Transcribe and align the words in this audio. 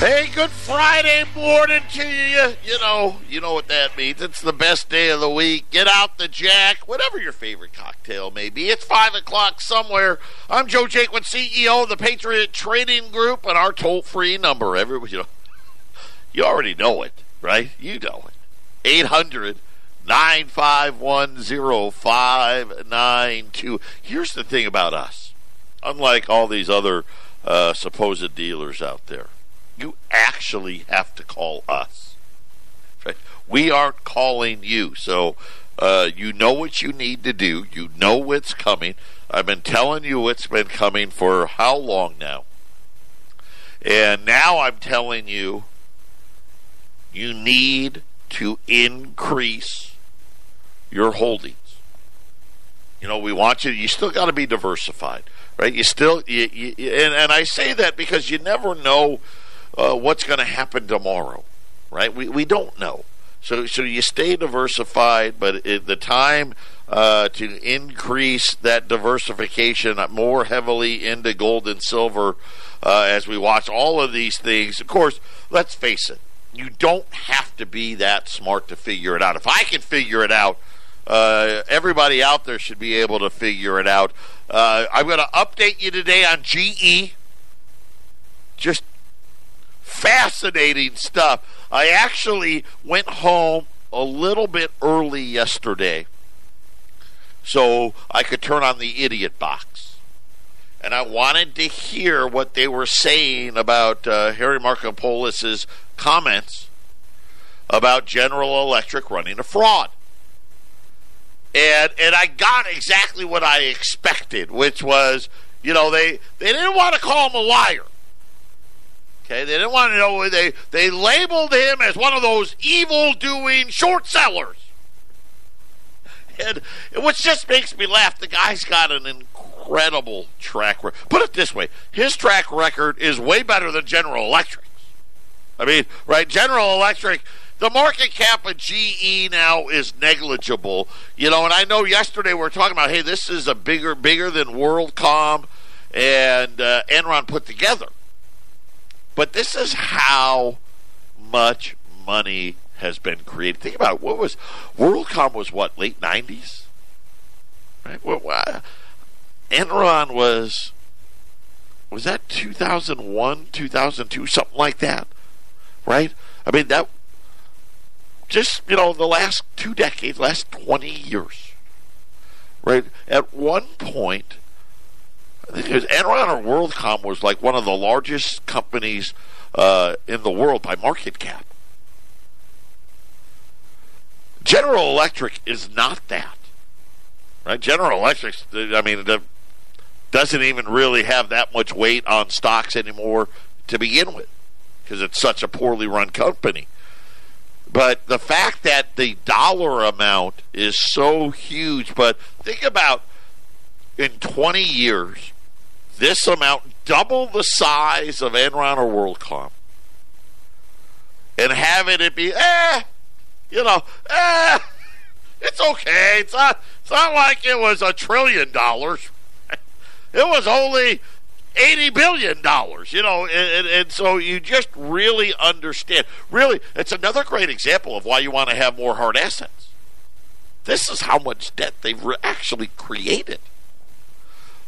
Hey, 0.00 0.28
good 0.34 0.48
Friday 0.48 1.24
morning 1.36 1.82
to 1.90 2.08
you. 2.08 2.54
You 2.64 2.80
know, 2.80 3.18
you 3.28 3.38
know 3.38 3.52
what 3.52 3.68
that 3.68 3.98
means. 3.98 4.22
It's 4.22 4.40
the 4.40 4.50
best 4.50 4.88
day 4.88 5.10
of 5.10 5.20
the 5.20 5.28
week. 5.28 5.68
Get 5.68 5.86
out 5.86 6.16
the 6.16 6.26
jack, 6.26 6.88
whatever 6.88 7.18
your 7.18 7.32
favorite 7.32 7.74
cocktail 7.74 8.30
may 8.30 8.48
be. 8.48 8.70
It's 8.70 8.82
five 8.82 9.14
o'clock 9.14 9.60
somewhere. 9.60 10.18
I'm 10.48 10.68
Joe 10.68 10.86
Jaquin, 10.86 11.24
CEO 11.24 11.82
of 11.82 11.90
the 11.90 11.98
Patriot 11.98 12.54
Trading 12.54 13.10
Group, 13.10 13.44
and 13.44 13.58
our 13.58 13.74
toll-free 13.74 14.38
number. 14.38 14.74
Everybody, 14.74 15.12
you 15.12 15.18
know, 15.18 15.26
you 16.32 16.44
already 16.44 16.74
know 16.74 17.02
it, 17.02 17.22
right? 17.42 17.68
You 17.78 17.98
know 17.98 18.24
it. 18.26 18.32
800 18.86 19.58
951 20.08 21.42
0592. 21.92 23.80
Here's 24.00 24.32
the 24.32 24.44
thing 24.44 24.64
about 24.64 24.94
us. 24.94 25.34
Unlike 25.82 26.30
all 26.30 26.46
these 26.46 26.70
other 26.70 27.04
uh, 27.44 27.74
supposed 27.74 28.34
dealers 28.34 28.80
out 28.80 29.06
there 29.06 29.26
you 29.80 29.94
actually 30.10 30.84
have 30.88 31.14
to 31.16 31.24
call 31.24 31.64
us. 31.68 32.14
Right? 33.04 33.16
We 33.48 33.70
aren't 33.70 34.04
calling 34.04 34.60
you. 34.62 34.94
So 34.94 35.36
uh, 35.78 36.10
you 36.14 36.32
know 36.32 36.52
what 36.52 36.82
you 36.82 36.92
need 36.92 37.24
to 37.24 37.32
do. 37.32 37.64
You 37.72 37.88
know 37.96 38.16
what's 38.18 38.54
coming. 38.54 38.94
I've 39.30 39.46
been 39.46 39.62
telling 39.62 40.04
you 40.04 40.20
what's 40.20 40.46
been 40.46 40.66
coming 40.66 41.10
for 41.10 41.46
how 41.46 41.76
long 41.76 42.16
now? 42.20 42.44
And 43.82 44.26
now 44.26 44.58
I'm 44.58 44.76
telling 44.76 45.26
you, 45.26 45.64
you 47.12 47.32
need 47.32 48.02
to 48.30 48.58
increase 48.68 49.94
your 50.90 51.12
holdings. 51.12 51.56
You 53.00 53.08
know, 53.08 53.18
we 53.18 53.32
want 53.32 53.64
you, 53.64 53.70
you 53.70 53.88
still 53.88 54.10
got 54.10 54.26
to 54.26 54.32
be 54.32 54.44
diversified, 54.44 55.24
right? 55.56 55.72
You 55.72 55.82
still, 55.82 56.22
you, 56.26 56.50
you, 56.52 56.74
and, 56.76 57.14
and 57.14 57.32
I 57.32 57.44
say 57.44 57.72
that 57.72 57.96
because 57.96 58.30
you 58.30 58.38
never 58.38 58.74
know 58.74 59.20
uh, 59.76 59.94
what's 59.94 60.24
going 60.24 60.38
to 60.38 60.44
happen 60.44 60.86
tomorrow, 60.86 61.44
right? 61.90 62.14
We, 62.14 62.28
we 62.28 62.44
don't 62.44 62.78
know. 62.78 63.04
So, 63.42 63.66
so 63.66 63.82
you 63.82 64.02
stay 64.02 64.36
diversified, 64.36 65.36
but 65.38 65.64
it, 65.66 65.86
the 65.86 65.96
time 65.96 66.54
uh, 66.88 67.28
to 67.30 67.62
increase 67.62 68.54
that 68.56 68.88
diversification 68.88 69.98
more 70.10 70.44
heavily 70.44 71.06
into 71.06 71.32
gold 71.32 71.66
and 71.66 71.82
silver 71.82 72.36
uh, 72.82 73.02
as 73.02 73.26
we 73.26 73.38
watch 73.38 73.68
all 73.68 74.00
of 74.00 74.12
these 74.12 74.38
things. 74.38 74.80
Of 74.80 74.88
course, 74.88 75.20
let's 75.50 75.74
face 75.74 76.10
it, 76.10 76.20
you 76.52 76.68
don't 76.68 77.12
have 77.12 77.56
to 77.56 77.64
be 77.64 77.94
that 77.94 78.28
smart 78.28 78.68
to 78.68 78.76
figure 78.76 79.16
it 79.16 79.22
out. 79.22 79.36
If 79.36 79.46
I 79.46 79.62
can 79.64 79.80
figure 79.80 80.22
it 80.22 80.32
out, 80.32 80.58
uh, 81.06 81.62
everybody 81.68 82.22
out 82.22 82.44
there 82.44 82.58
should 82.58 82.78
be 82.78 82.94
able 82.94 83.18
to 83.20 83.30
figure 83.30 83.80
it 83.80 83.86
out. 83.86 84.12
Uh, 84.48 84.86
I'm 84.92 85.06
going 85.06 85.18
to 85.18 85.28
update 85.32 85.80
you 85.80 85.90
today 85.90 86.24
on 86.24 86.42
GE. 86.42 87.14
Just 88.56 88.82
fascinating 89.90 90.94
stuff. 90.94 91.44
I 91.70 91.88
actually 91.88 92.64
went 92.84 93.08
home 93.08 93.66
a 93.92 94.02
little 94.02 94.46
bit 94.46 94.70
early 94.80 95.22
yesterday 95.22 96.06
so 97.42 97.94
I 98.10 98.22
could 98.22 98.40
turn 98.40 98.62
on 98.62 98.78
the 98.78 99.04
idiot 99.04 99.38
box. 99.38 99.96
And 100.80 100.94
I 100.94 101.02
wanted 101.02 101.54
to 101.56 101.62
hear 101.62 102.26
what 102.26 102.54
they 102.54 102.66
were 102.66 102.86
saying 102.86 103.56
about 103.56 104.06
uh, 104.06 104.32
Harry 104.32 104.58
Markopolos's 104.58 105.66
comments 105.96 106.68
about 107.68 108.06
General 108.06 108.62
Electric 108.62 109.10
running 109.10 109.38
a 109.38 109.42
fraud. 109.42 109.90
And 111.54 111.90
and 112.00 112.14
I 112.14 112.26
got 112.26 112.66
exactly 112.70 113.24
what 113.24 113.42
I 113.42 113.62
expected, 113.62 114.50
which 114.50 114.82
was, 114.82 115.28
you 115.62 115.74
know, 115.74 115.90
they, 115.90 116.20
they 116.38 116.52
didn't 116.52 116.76
want 116.76 116.94
to 116.94 117.00
call 117.00 117.28
him 117.28 117.34
a 117.36 117.42
liar. 117.42 117.84
Okay, 119.30 119.44
they 119.44 119.58
didn't 119.58 119.70
want 119.70 119.92
to 119.92 119.96
know. 119.96 120.28
They 120.28 120.52
they 120.72 120.90
labeled 120.90 121.54
him 121.54 121.80
as 121.80 121.94
one 121.94 122.12
of 122.12 122.20
those 122.20 122.56
evil 122.58 123.12
doing 123.12 123.68
short 123.68 124.08
sellers, 124.08 124.56
and 126.44 126.60
which 126.96 127.22
just 127.22 127.48
makes 127.48 127.78
me 127.78 127.86
laugh. 127.86 128.18
The 128.18 128.26
guy's 128.26 128.64
got 128.64 128.90
an 128.90 129.06
incredible 129.06 130.26
track 130.40 130.82
record. 130.82 130.98
Put 131.08 131.22
it 131.22 131.34
this 131.34 131.54
way: 131.54 131.68
his 131.92 132.16
track 132.16 132.50
record 132.50 132.98
is 132.98 133.20
way 133.20 133.44
better 133.44 133.70
than 133.70 133.86
General 133.86 134.26
Electric's. 134.26 134.66
I 135.60 135.64
mean, 135.64 135.86
right? 136.08 136.28
General 136.28 136.74
Electric. 136.74 137.22
The 137.60 137.70
market 137.70 138.10
cap 138.10 138.44
of 138.46 138.56
GE 138.56 139.30
now 139.30 139.68
is 139.68 139.92
negligible, 140.00 140.88
you 141.14 141.30
know. 141.30 141.44
And 141.44 141.52
I 141.52 141.62
know 141.62 141.84
yesterday 141.84 142.32
we 142.32 142.40
were 142.40 142.50
talking 142.50 142.72
about, 142.72 142.90
hey, 142.90 143.02
this 143.02 143.30
is 143.30 143.46
a 143.46 143.54
bigger, 143.54 143.94
bigger 143.94 144.28
than 144.28 144.48
WorldCom 144.48 145.44
and 145.92 146.60
uh, 146.60 146.82
Enron 146.88 147.28
put 147.28 147.46
together. 147.46 147.86
But 149.20 149.34
this 149.34 149.54
is 149.54 149.74
how 149.74 150.56
much 151.22 151.76
money 152.06 152.56
has 152.78 152.98
been 152.98 153.18
created. 153.26 153.60
Think 153.60 153.74
about 153.74 153.96
it. 153.96 154.00
What 154.00 154.16
was 154.16 154.38
WorldCom 154.78 155.34
was 155.34 155.52
what 155.52 155.76
late 155.76 156.00
nineties, 156.00 156.64
right? 157.84 158.02
Enron 159.50 160.14
was 160.14 160.72
was 161.90 162.04
that 162.04 162.30
two 162.30 162.54
thousand 162.54 163.12
one, 163.12 163.48
two 163.52 163.68
thousand 163.68 164.08
two, 164.08 164.24
something 164.24 164.56
like 164.56 164.78
that, 164.78 165.06
right? 165.84 166.14
I 166.46 166.50
mean 166.50 166.68
that 166.68 166.88
just 168.30 168.62
you 168.70 168.76
know 168.76 168.94
the 168.94 169.06
last 169.06 169.42
two 169.54 169.74
decades, 169.74 170.18
last 170.18 170.50
twenty 170.50 170.92
years, 170.92 171.52
right? 172.64 172.86
At 173.06 173.34
one 173.34 173.66
point, 173.76 174.36
Enron 175.52 176.28
or 176.28 176.68
WorldCom 176.68 177.02
was 177.02 177.22
like 177.22 177.42
one 177.42 177.54
of 177.54 177.64
the 177.64 177.76
largest 177.76 178.44
companies 178.46 179.14
uh, 179.54 179.96
in 180.06 180.22
the 180.22 180.30
world 180.30 180.62
by 180.62 180.76
market 180.76 181.18
cap. 181.18 181.44
General 184.42 184.90
Electric 184.90 185.40
is 185.44 185.70
not 185.74 186.06
that. 186.08 186.36
Right? 187.44 187.60
General 187.60 187.98
Electric, 187.98 188.36
I 188.52 188.82
mean, 188.82 189.04
doesn't 190.10 190.42
even 190.42 190.68
really 190.68 191.04
have 191.04 191.28
that 191.28 191.52
much 191.52 191.72
weight 191.72 192.06
on 192.06 192.30
stocks 192.30 192.76
anymore 192.76 193.28
to 193.66 193.78
begin 193.78 194.14
with 194.14 194.28
because 194.82 195.00
it's 195.00 195.20
such 195.20 195.42
a 195.42 195.48
poorly 195.48 195.86
run 195.86 196.10
company. 196.10 196.66
But 197.72 198.06
the 198.06 198.18
fact 198.18 198.64
that 198.64 198.96
the 198.96 199.16
dollar 199.24 199.84
amount 199.84 200.42
is 200.52 200.76
so 200.76 201.30
huge, 201.30 201.94
but 201.94 202.18
think 202.42 202.64
about 202.64 203.04
in 203.96 204.12
20 204.18 204.60
years, 204.60 205.32
this 206.00 206.26
amount, 206.26 206.62
double 206.84 207.26
the 207.26 207.42
size 207.42 208.20
of 208.20 208.32
Enron 208.32 208.78
or 208.78 209.14
WorldCom, 209.14 209.50
and 211.38 211.52
having 211.52 212.00
it 212.00 212.16
be, 212.16 212.32
eh, 212.34 212.82
you 213.50 213.62
know, 213.62 213.82
eh, 214.08 214.58
it's 215.42 215.60
okay. 215.60 216.18
It's 216.18 216.32
not, 216.32 216.62
it's 216.80 216.90
not 216.90 217.14
like 217.14 217.46
it 217.46 217.58
was 217.58 217.82
a 217.82 217.92
trillion 217.92 218.50
dollars. 218.50 219.10
It 220.12 220.26
was 220.26 220.46
only 220.48 221.00
eighty 221.54 221.90
billion 221.90 222.42
dollars. 222.42 222.92
You 222.92 223.02
know, 223.02 223.26
and, 223.26 223.66
and, 223.66 223.92
so 223.92 224.16
you 224.16 224.40
just 224.40 224.68
really 224.74 225.32
understand. 225.38 226.06
Really, 226.30 226.60
it's 226.74 226.92
another 226.92 227.24
great 227.24 227.48
example 227.48 227.96
of 227.96 228.04
why 228.04 228.18
you 228.18 228.30
want 228.30 228.48
to 228.50 228.56
have 228.56 228.76
more 228.76 228.96
hard 228.96 229.16
assets. 229.16 229.68
This 230.64 230.90
is 230.90 231.02
how 231.02 231.18
much 231.18 231.54
debt 231.54 231.74
they've 231.82 232.04
actually 232.22 232.70
created 232.76 233.38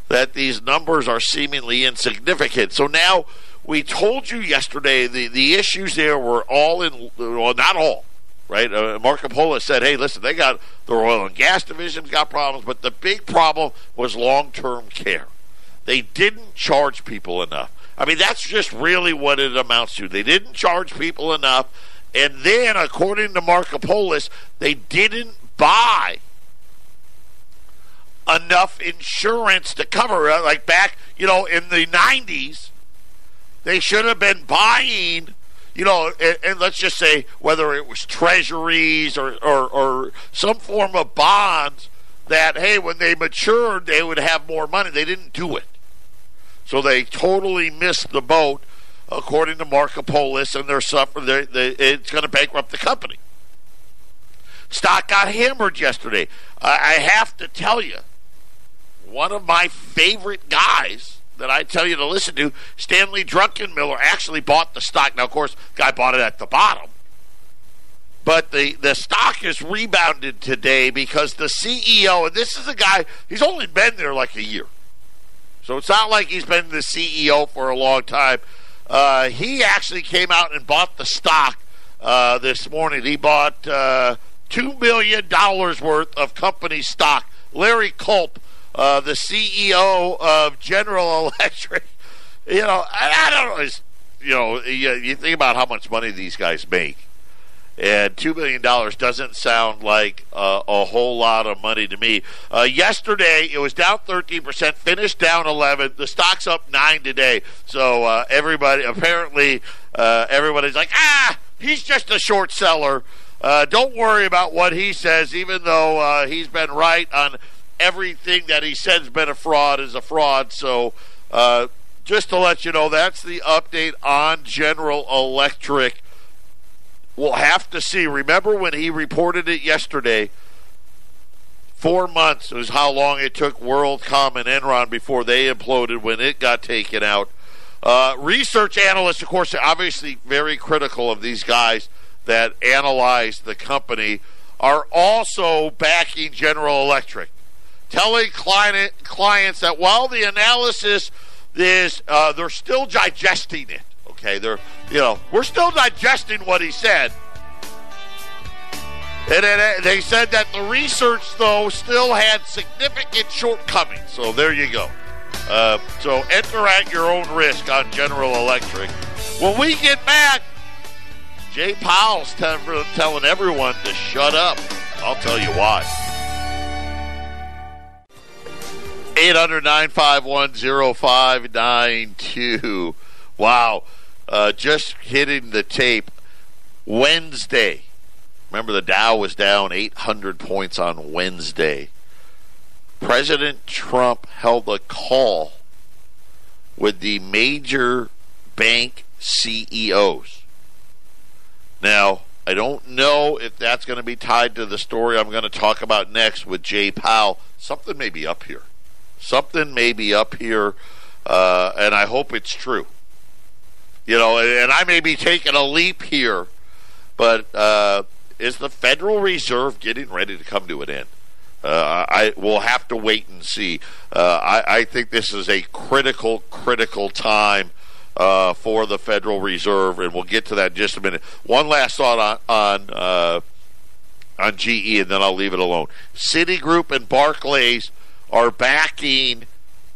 that 0.09 0.33
these 0.33 0.61
numbers 0.61 1.07
are 1.07 1.19
seemingly 1.19 1.85
insignificant. 1.85 2.71
So 2.71 2.87
now 2.87 3.25
we 3.65 3.83
told 3.83 4.29
you 4.31 4.39
yesterday 4.39 5.07
the, 5.07 5.27
the 5.27 5.53
issues 5.55 5.95
there 5.95 6.19
were 6.19 6.43
all 6.43 6.81
in, 6.81 7.11
well, 7.17 7.53
not 7.53 7.75
all, 7.75 8.05
right? 8.47 8.71
Uh, 8.71 8.99
Marco 9.01 9.59
said, 9.59 9.81
hey, 9.81 9.95
listen, 9.95 10.21
they 10.21 10.33
got 10.33 10.59
the 10.85 10.93
oil 10.93 11.25
and 11.25 11.35
gas 11.35 11.63
division's 11.63 12.09
got 12.09 12.29
problems, 12.29 12.65
but 12.65 12.81
the 12.81 12.91
big 12.91 13.25
problem 13.25 13.71
was 13.95 14.15
long 14.15 14.51
term 14.51 14.85
care. 14.89 15.27
They 15.85 16.01
didn't 16.01 16.55
charge 16.55 17.05
people 17.05 17.41
enough. 17.41 17.71
I 17.97 18.05
mean, 18.05 18.17
that's 18.17 18.47
just 18.47 18.73
really 18.73 19.13
what 19.13 19.39
it 19.39 19.55
amounts 19.55 19.95
to. 19.95 20.07
They 20.07 20.23
didn't 20.23 20.53
charge 20.53 20.97
people 20.97 21.33
enough. 21.33 21.67
And 22.15 22.41
then, 22.43 22.75
according 22.77 23.33
to 23.33 23.41
Marco 23.41 23.79
they 24.59 24.73
didn't 24.73 25.35
buy 25.57 26.19
enough 28.27 28.79
insurance 28.79 29.73
to 29.75 29.85
cover 29.85 30.29
it. 30.29 30.41
Like 30.43 30.65
back, 30.65 30.97
you 31.17 31.27
know, 31.27 31.45
in 31.45 31.69
the 31.69 31.85
90s, 31.85 32.69
they 33.63 33.79
should 33.79 34.05
have 34.05 34.19
been 34.19 34.43
buying, 34.43 35.29
you 35.73 35.85
know, 35.85 36.11
and, 36.19 36.37
and 36.43 36.59
let's 36.59 36.77
just 36.77 36.97
say 36.97 37.25
whether 37.39 37.73
it 37.73 37.87
was 37.87 38.05
treasuries 38.05 39.17
or, 39.17 39.35
or, 39.43 39.67
or 39.67 40.11
some 40.31 40.57
form 40.57 40.95
of 40.95 41.15
bonds 41.15 41.89
that, 42.27 42.57
hey, 42.57 42.79
when 42.79 42.97
they 42.97 43.15
matured, 43.15 43.85
they 43.85 44.03
would 44.03 44.19
have 44.19 44.47
more 44.47 44.67
money. 44.67 44.89
They 44.89 45.05
didn't 45.05 45.33
do 45.33 45.55
it. 45.57 45.65
So 46.65 46.81
they 46.81 47.03
totally 47.03 47.69
missed 47.69 48.11
the 48.11 48.21
boat, 48.21 48.63
according 49.09 49.57
to 49.57 49.65
Markopolos, 49.65 50.57
and 50.57 50.67
they're 50.67 50.81
suffering. 50.81 51.25
They're, 51.25 51.45
they, 51.45 51.69
it's 51.69 52.11
going 52.11 52.23
to 52.23 52.29
bankrupt 52.29 52.71
the 52.71 52.77
company. 52.77 53.17
Stock 54.69 55.07
got 55.07 55.27
hammered 55.27 55.79
yesterday. 55.79 56.27
I 56.59 56.93
have 56.93 57.37
to 57.37 57.47
tell 57.47 57.81
you, 57.81 57.97
one 59.13 59.31
of 59.31 59.45
my 59.45 59.67
favorite 59.67 60.49
guys 60.49 61.19
that 61.37 61.49
I 61.49 61.63
tell 61.63 61.87
you 61.87 61.95
to 61.95 62.05
listen 62.05 62.35
to, 62.35 62.51
Stanley 62.75 63.23
Druckenmiller 63.23 63.97
actually 63.99 64.41
bought 64.41 64.73
the 64.73 64.81
stock. 64.81 65.15
Now, 65.15 65.25
of 65.25 65.29
course, 65.29 65.55
guy 65.75 65.91
bought 65.91 66.15
it 66.15 66.21
at 66.21 66.39
the 66.39 66.45
bottom. 66.45 66.89
But 68.25 68.51
the, 68.51 68.73
the 68.73 68.95
stock 68.95 69.37
has 69.37 69.61
rebounded 69.61 70.41
today 70.41 70.89
because 70.89 71.35
the 71.35 71.45
CEO, 71.45 72.27
and 72.27 72.35
this 72.35 72.57
is 72.57 72.67
a 72.67 72.75
guy, 72.75 73.05
he's 73.27 73.41
only 73.41 73.67
been 73.67 73.97
there 73.97 74.13
like 74.13 74.35
a 74.35 74.43
year. 74.43 74.67
So 75.63 75.77
it's 75.77 75.89
not 75.89 76.09
like 76.09 76.27
he's 76.27 76.45
been 76.45 76.69
the 76.69 76.77
CEO 76.77 77.49
for 77.49 77.69
a 77.69 77.75
long 77.75 78.03
time. 78.03 78.39
Uh, 78.87 79.29
he 79.29 79.63
actually 79.63 80.01
came 80.01 80.31
out 80.31 80.53
and 80.53 80.65
bought 80.65 80.97
the 80.97 81.05
stock 81.05 81.59
uh, 82.01 82.37
this 82.37 82.69
morning. 82.69 83.03
He 83.03 83.15
bought 83.15 83.67
uh, 83.67 84.15
$2 84.49 84.79
million 84.79 85.27
worth 85.81 86.17
of 86.17 86.33
company 86.33 86.81
stock. 86.81 87.29
Larry 87.53 87.91
Culp, 87.91 88.39
uh, 88.75 88.99
the 88.99 89.11
CEO 89.11 90.19
of 90.19 90.59
General 90.59 91.31
Electric, 91.39 91.85
you 92.47 92.61
know, 92.61 92.83
I, 92.89 93.27
I 93.27 93.29
don't 93.29 93.57
know. 93.57 93.69
You 94.21 94.29
know, 94.29 94.61
you, 94.63 94.91
you 94.93 95.15
think 95.15 95.35
about 95.35 95.55
how 95.55 95.65
much 95.65 95.91
money 95.91 96.09
these 96.11 96.37
guys 96.37 96.69
make 96.69 97.07
and 97.77 98.15
two 98.15 98.33
million 98.33 98.61
dollars 98.61 98.95
doesn't 98.95 99.35
sound 99.35 99.81
like 99.81 100.25
uh, 100.31 100.61
a 100.67 100.85
whole 100.85 101.17
lot 101.17 101.47
of 101.47 101.61
money 101.61 101.87
to 101.87 101.97
me. 101.97 102.21
Uh, 102.51 102.61
yesterday 102.61 103.49
it 103.51 103.57
was 103.57 103.73
down 103.73 103.99
thirteen 104.05 104.41
percent, 104.41 104.77
finished 104.77 105.19
down 105.19 105.47
eleven. 105.47 105.91
The 105.97 106.07
stock's 106.07 106.45
up 106.45 106.69
nine 106.71 107.01
today. 107.03 107.41
So 107.65 108.03
uh, 108.03 108.25
everybody 108.29 108.83
apparently 108.83 109.61
uh, 109.95 110.27
everybody's 110.29 110.75
like, 110.75 110.91
ah, 110.93 111.39
he's 111.59 111.83
just 111.83 112.11
a 112.11 112.19
short 112.19 112.51
seller. 112.51 113.03
Uh, 113.41 113.65
don't 113.65 113.95
worry 113.95 114.25
about 114.25 114.53
what 114.53 114.71
he 114.71 114.93
says, 114.93 115.35
even 115.35 115.63
though 115.63 115.99
uh, 115.99 116.27
he's 116.27 116.47
been 116.47 116.71
right 116.71 117.11
on 117.11 117.35
everything 117.83 118.45
that 118.47 118.63
he 118.63 118.73
said's 118.73 119.09
been 119.09 119.29
a 119.29 119.35
fraud 119.35 119.79
is 119.79 119.93
a 119.93 120.01
fraud. 120.01 120.51
So 120.51 120.93
just 122.03 122.29
to 122.29 122.37
let 122.37 122.65
you 122.65 122.71
know, 122.71 122.89
that's 122.89 123.21
the 123.21 123.41
update 123.45 123.93
on 124.01 124.43
General 124.43 125.05
Electric. 125.09 126.01
We'll 127.15 127.33
have 127.33 127.69
to 127.69 127.79
see. 127.79 128.07
Remember 128.07 128.55
when 128.55 128.73
he 128.73 128.89
reported 128.89 129.47
it 129.47 129.61
yesterday? 129.61 130.29
Four 131.75 132.07
months 132.07 132.51
was 132.51 132.69
how 132.69 132.89
long 132.91 133.19
it 133.19 133.33
took 133.33 133.59
WorldCom 133.59 134.35
and 134.35 134.45
Enron 134.45 134.89
before 134.89 135.23
they 135.23 135.53
imploded 135.53 136.01
when 136.01 136.19
it 136.19 136.39
got 136.39 136.63
taken 136.63 137.03
out. 137.03 137.29
Uh, 137.83 138.15
research 138.17 138.77
analysts, 138.77 139.21
of 139.21 139.27
course, 139.27 139.53
obviously 139.53 140.17
very 140.25 140.55
critical 140.55 141.11
of 141.11 141.21
these 141.21 141.43
guys 141.43 141.89
that 142.25 142.55
analyze 142.63 143.41
the 143.41 143.53
company, 143.53 144.21
are 144.59 144.87
also 144.93 145.71
backing 145.71 146.31
General 146.31 146.83
Electric, 146.83 147.29
telling 147.93 148.31
client, 148.31 148.91
clients 149.03 149.59
that 149.59 149.77
while 149.77 150.07
the 150.07 150.23
analysis 150.23 151.11
is, 151.55 152.01
uh, 152.07 152.33
they're 152.33 152.49
still 152.49 152.87
digesting 152.87 153.69
it. 153.69 153.81
Okay, 154.09 154.39
they're 154.39 154.59
you 154.89 154.97
know 154.97 155.19
we're 155.31 155.43
still 155.43 155.69
digesting 155.71 156.39
what 156.41 156.59
he 156.61 156.71
said. 156.71 157.13
And 159.31 159.85
they 159.85 160.01
said 160.01 160.31
that 160.31 160.47
the 160.51 160.61
research, 160.63 161.37
though, 161.37 161.69
still 161.69 162.13
had 162.13 162.41
significant 162.45 163.31
shortcomings. 163.31 164.09
So 164.09 164.33
there 164.33 164.51
you 164.51 164.69
go. 164.69 164.89
Uh, 165.49 165.77
so 166.01 166.23
enter 166.29 166.67
at 166.67 166.91
your 166.91 167.05
own 167.05 167.29
risk 167.33 167.71
on 167.71 167.89
General 167.91 168.35
Electric. 168.35 168.89
When 169.39 169.57
we 169.57 169.75
get 169.75 170.05
back, 170.05 170.41
Jay 171.53 171.73
Powell's 171.75 172.33
telling 172.33 173.23
everyone 173.23 173.75
to 173.85 173.93
shut 173.93 174.35
up. 174.35 174.57
I'll 174.97 175.15
tell 175.15 175.39
you 175.39 175.49
why. 175.57 176.02
800 179.23 179.63
951 179.63 180.53
0592. 180.93 182.95
Wow 183.37 183.83
uh, 184.27 184.51
just 184.51 184.93
hitting 184.93 185.51
the 185.51 185.63
tape 185.63 186.11
Wednesday. 186.85 187.83
Remember, 188.51 188.71
the 188.71 188.81
Dow 188.81 189.17
was 189.17 189.35
down 189.35 189.71
800 189.71 190.39
points 190.39 190.77
on 190.77 191.11
Wednesday. 191.11 191.89
President 192.99 193.65
Trump 193.67 194.27
held 194.27 194.69
a 194.69 194.79
call 194.79 195.53
with 196.77 196.99
the 196.99 197.19
major 197.19 198.09
bank 198.55 199.05
CEOs. 199.19 200.43
Now, 201.81 202.21
I 202.45 202.53
don't 202.53 202.89
know 202.89 203.37
if 203.37 203.57
that's 203.57 203.85
going 203.85 203.97
to 203.97 204.03
be 204.03 204.15
tied 204.15 204.55
to 204.55 204.65
the 204.65 204.77
story 204.77 205.17
I'm 205.17 205.29
going 205.29 205.43
to 205.43 205.49
talk 205.49 205.81
about 205.81 206.11
next 206.11 206.45
with 206.45 206.63
Jay 206.63 206.91
Powell. 206.91 207.39
Something 207.57 207.97
may 207.97 208.09
be 208.09 208.27
up 208.27 208.43
here. 208.43 208.63
Something 209.23 209.73
may 209.73 209.93
be 209.93 210.13
up 210.13 210.35
here, 210.35 210.73
uh, 211.25 211.71
and 211.77 211.95
I 211.95 212.05
hope 212.05 212.33
it's 212.33 212.53
true. 212.53 212.87
You 214.05 214.17
know, 214.17 214.37
and 214.37 214.69
I 214.69 214.83
may 214.83 214.99
be 214.99 215.15
taking 215.15 215.55
a 215.55 215.63
leap 215.63 216.03
here, 216.03 216.47
but 217.15 217.47
uh, 217.55 218.03
is 218.37 218.57
the 218.57 218.69
Federal 218.69 219.21
Reserve 219.21 219.79
getting 219.79 220.09
ready 220.09 220.37
to 220.37 220.43
come 220.43 220.67
to 220.67 220.81
an 220.81 220.89
end? 220.89 221.07
Uh, 221.63 222.05
I 222.09 222.33
will 222.35 222.59
have 222.59 222.85
to 222.89 222.97
wait 222.97 223.29
and 223.29 223.45
see. 223.45 223.79
Uh, 224.11 224.41
I, 224.43 224.79
I, 224.79 224.83
think 224.83 225.09
this 225.09 225.33
is 225.33 225.47
a 225.47 225.61
critical, 225.71 226.39
critical 226.51 227.07
time 227.07 227.71
uh, 228.17 228.51
for 228.51 228.85
the 228.85 228.99
Federal 228.99 229.39
Reserve, 229.39 229.99
and 229.99 230.13
we'll 230.13 230.23
get 230.23 230.43
to 230.47 230.55
that 230.55 230.71
in 230.71 230.75
just 230.75 230.97
a 230.97 231.01
minute. 231.01 231.21
One 231.45 231.69
last 231.69 231.95
thought 231.95 232.19
on 232.49 232.89
on, 232.89 232.89
uh, 232.89 233.39
on 234.37 234.57
GE, 234.57 234.99
and 234.99 235.09
then 235.09 235.21
I'll 235.21 235.33
leave 235.33 235.53
it 235.53 235.59
alone. 235.59 235.87
Citigroup 236.13 236.93
and 236.93 237.07
Barclays 237.07 237.89
are 238.33 238.51
backing 238.51 239.43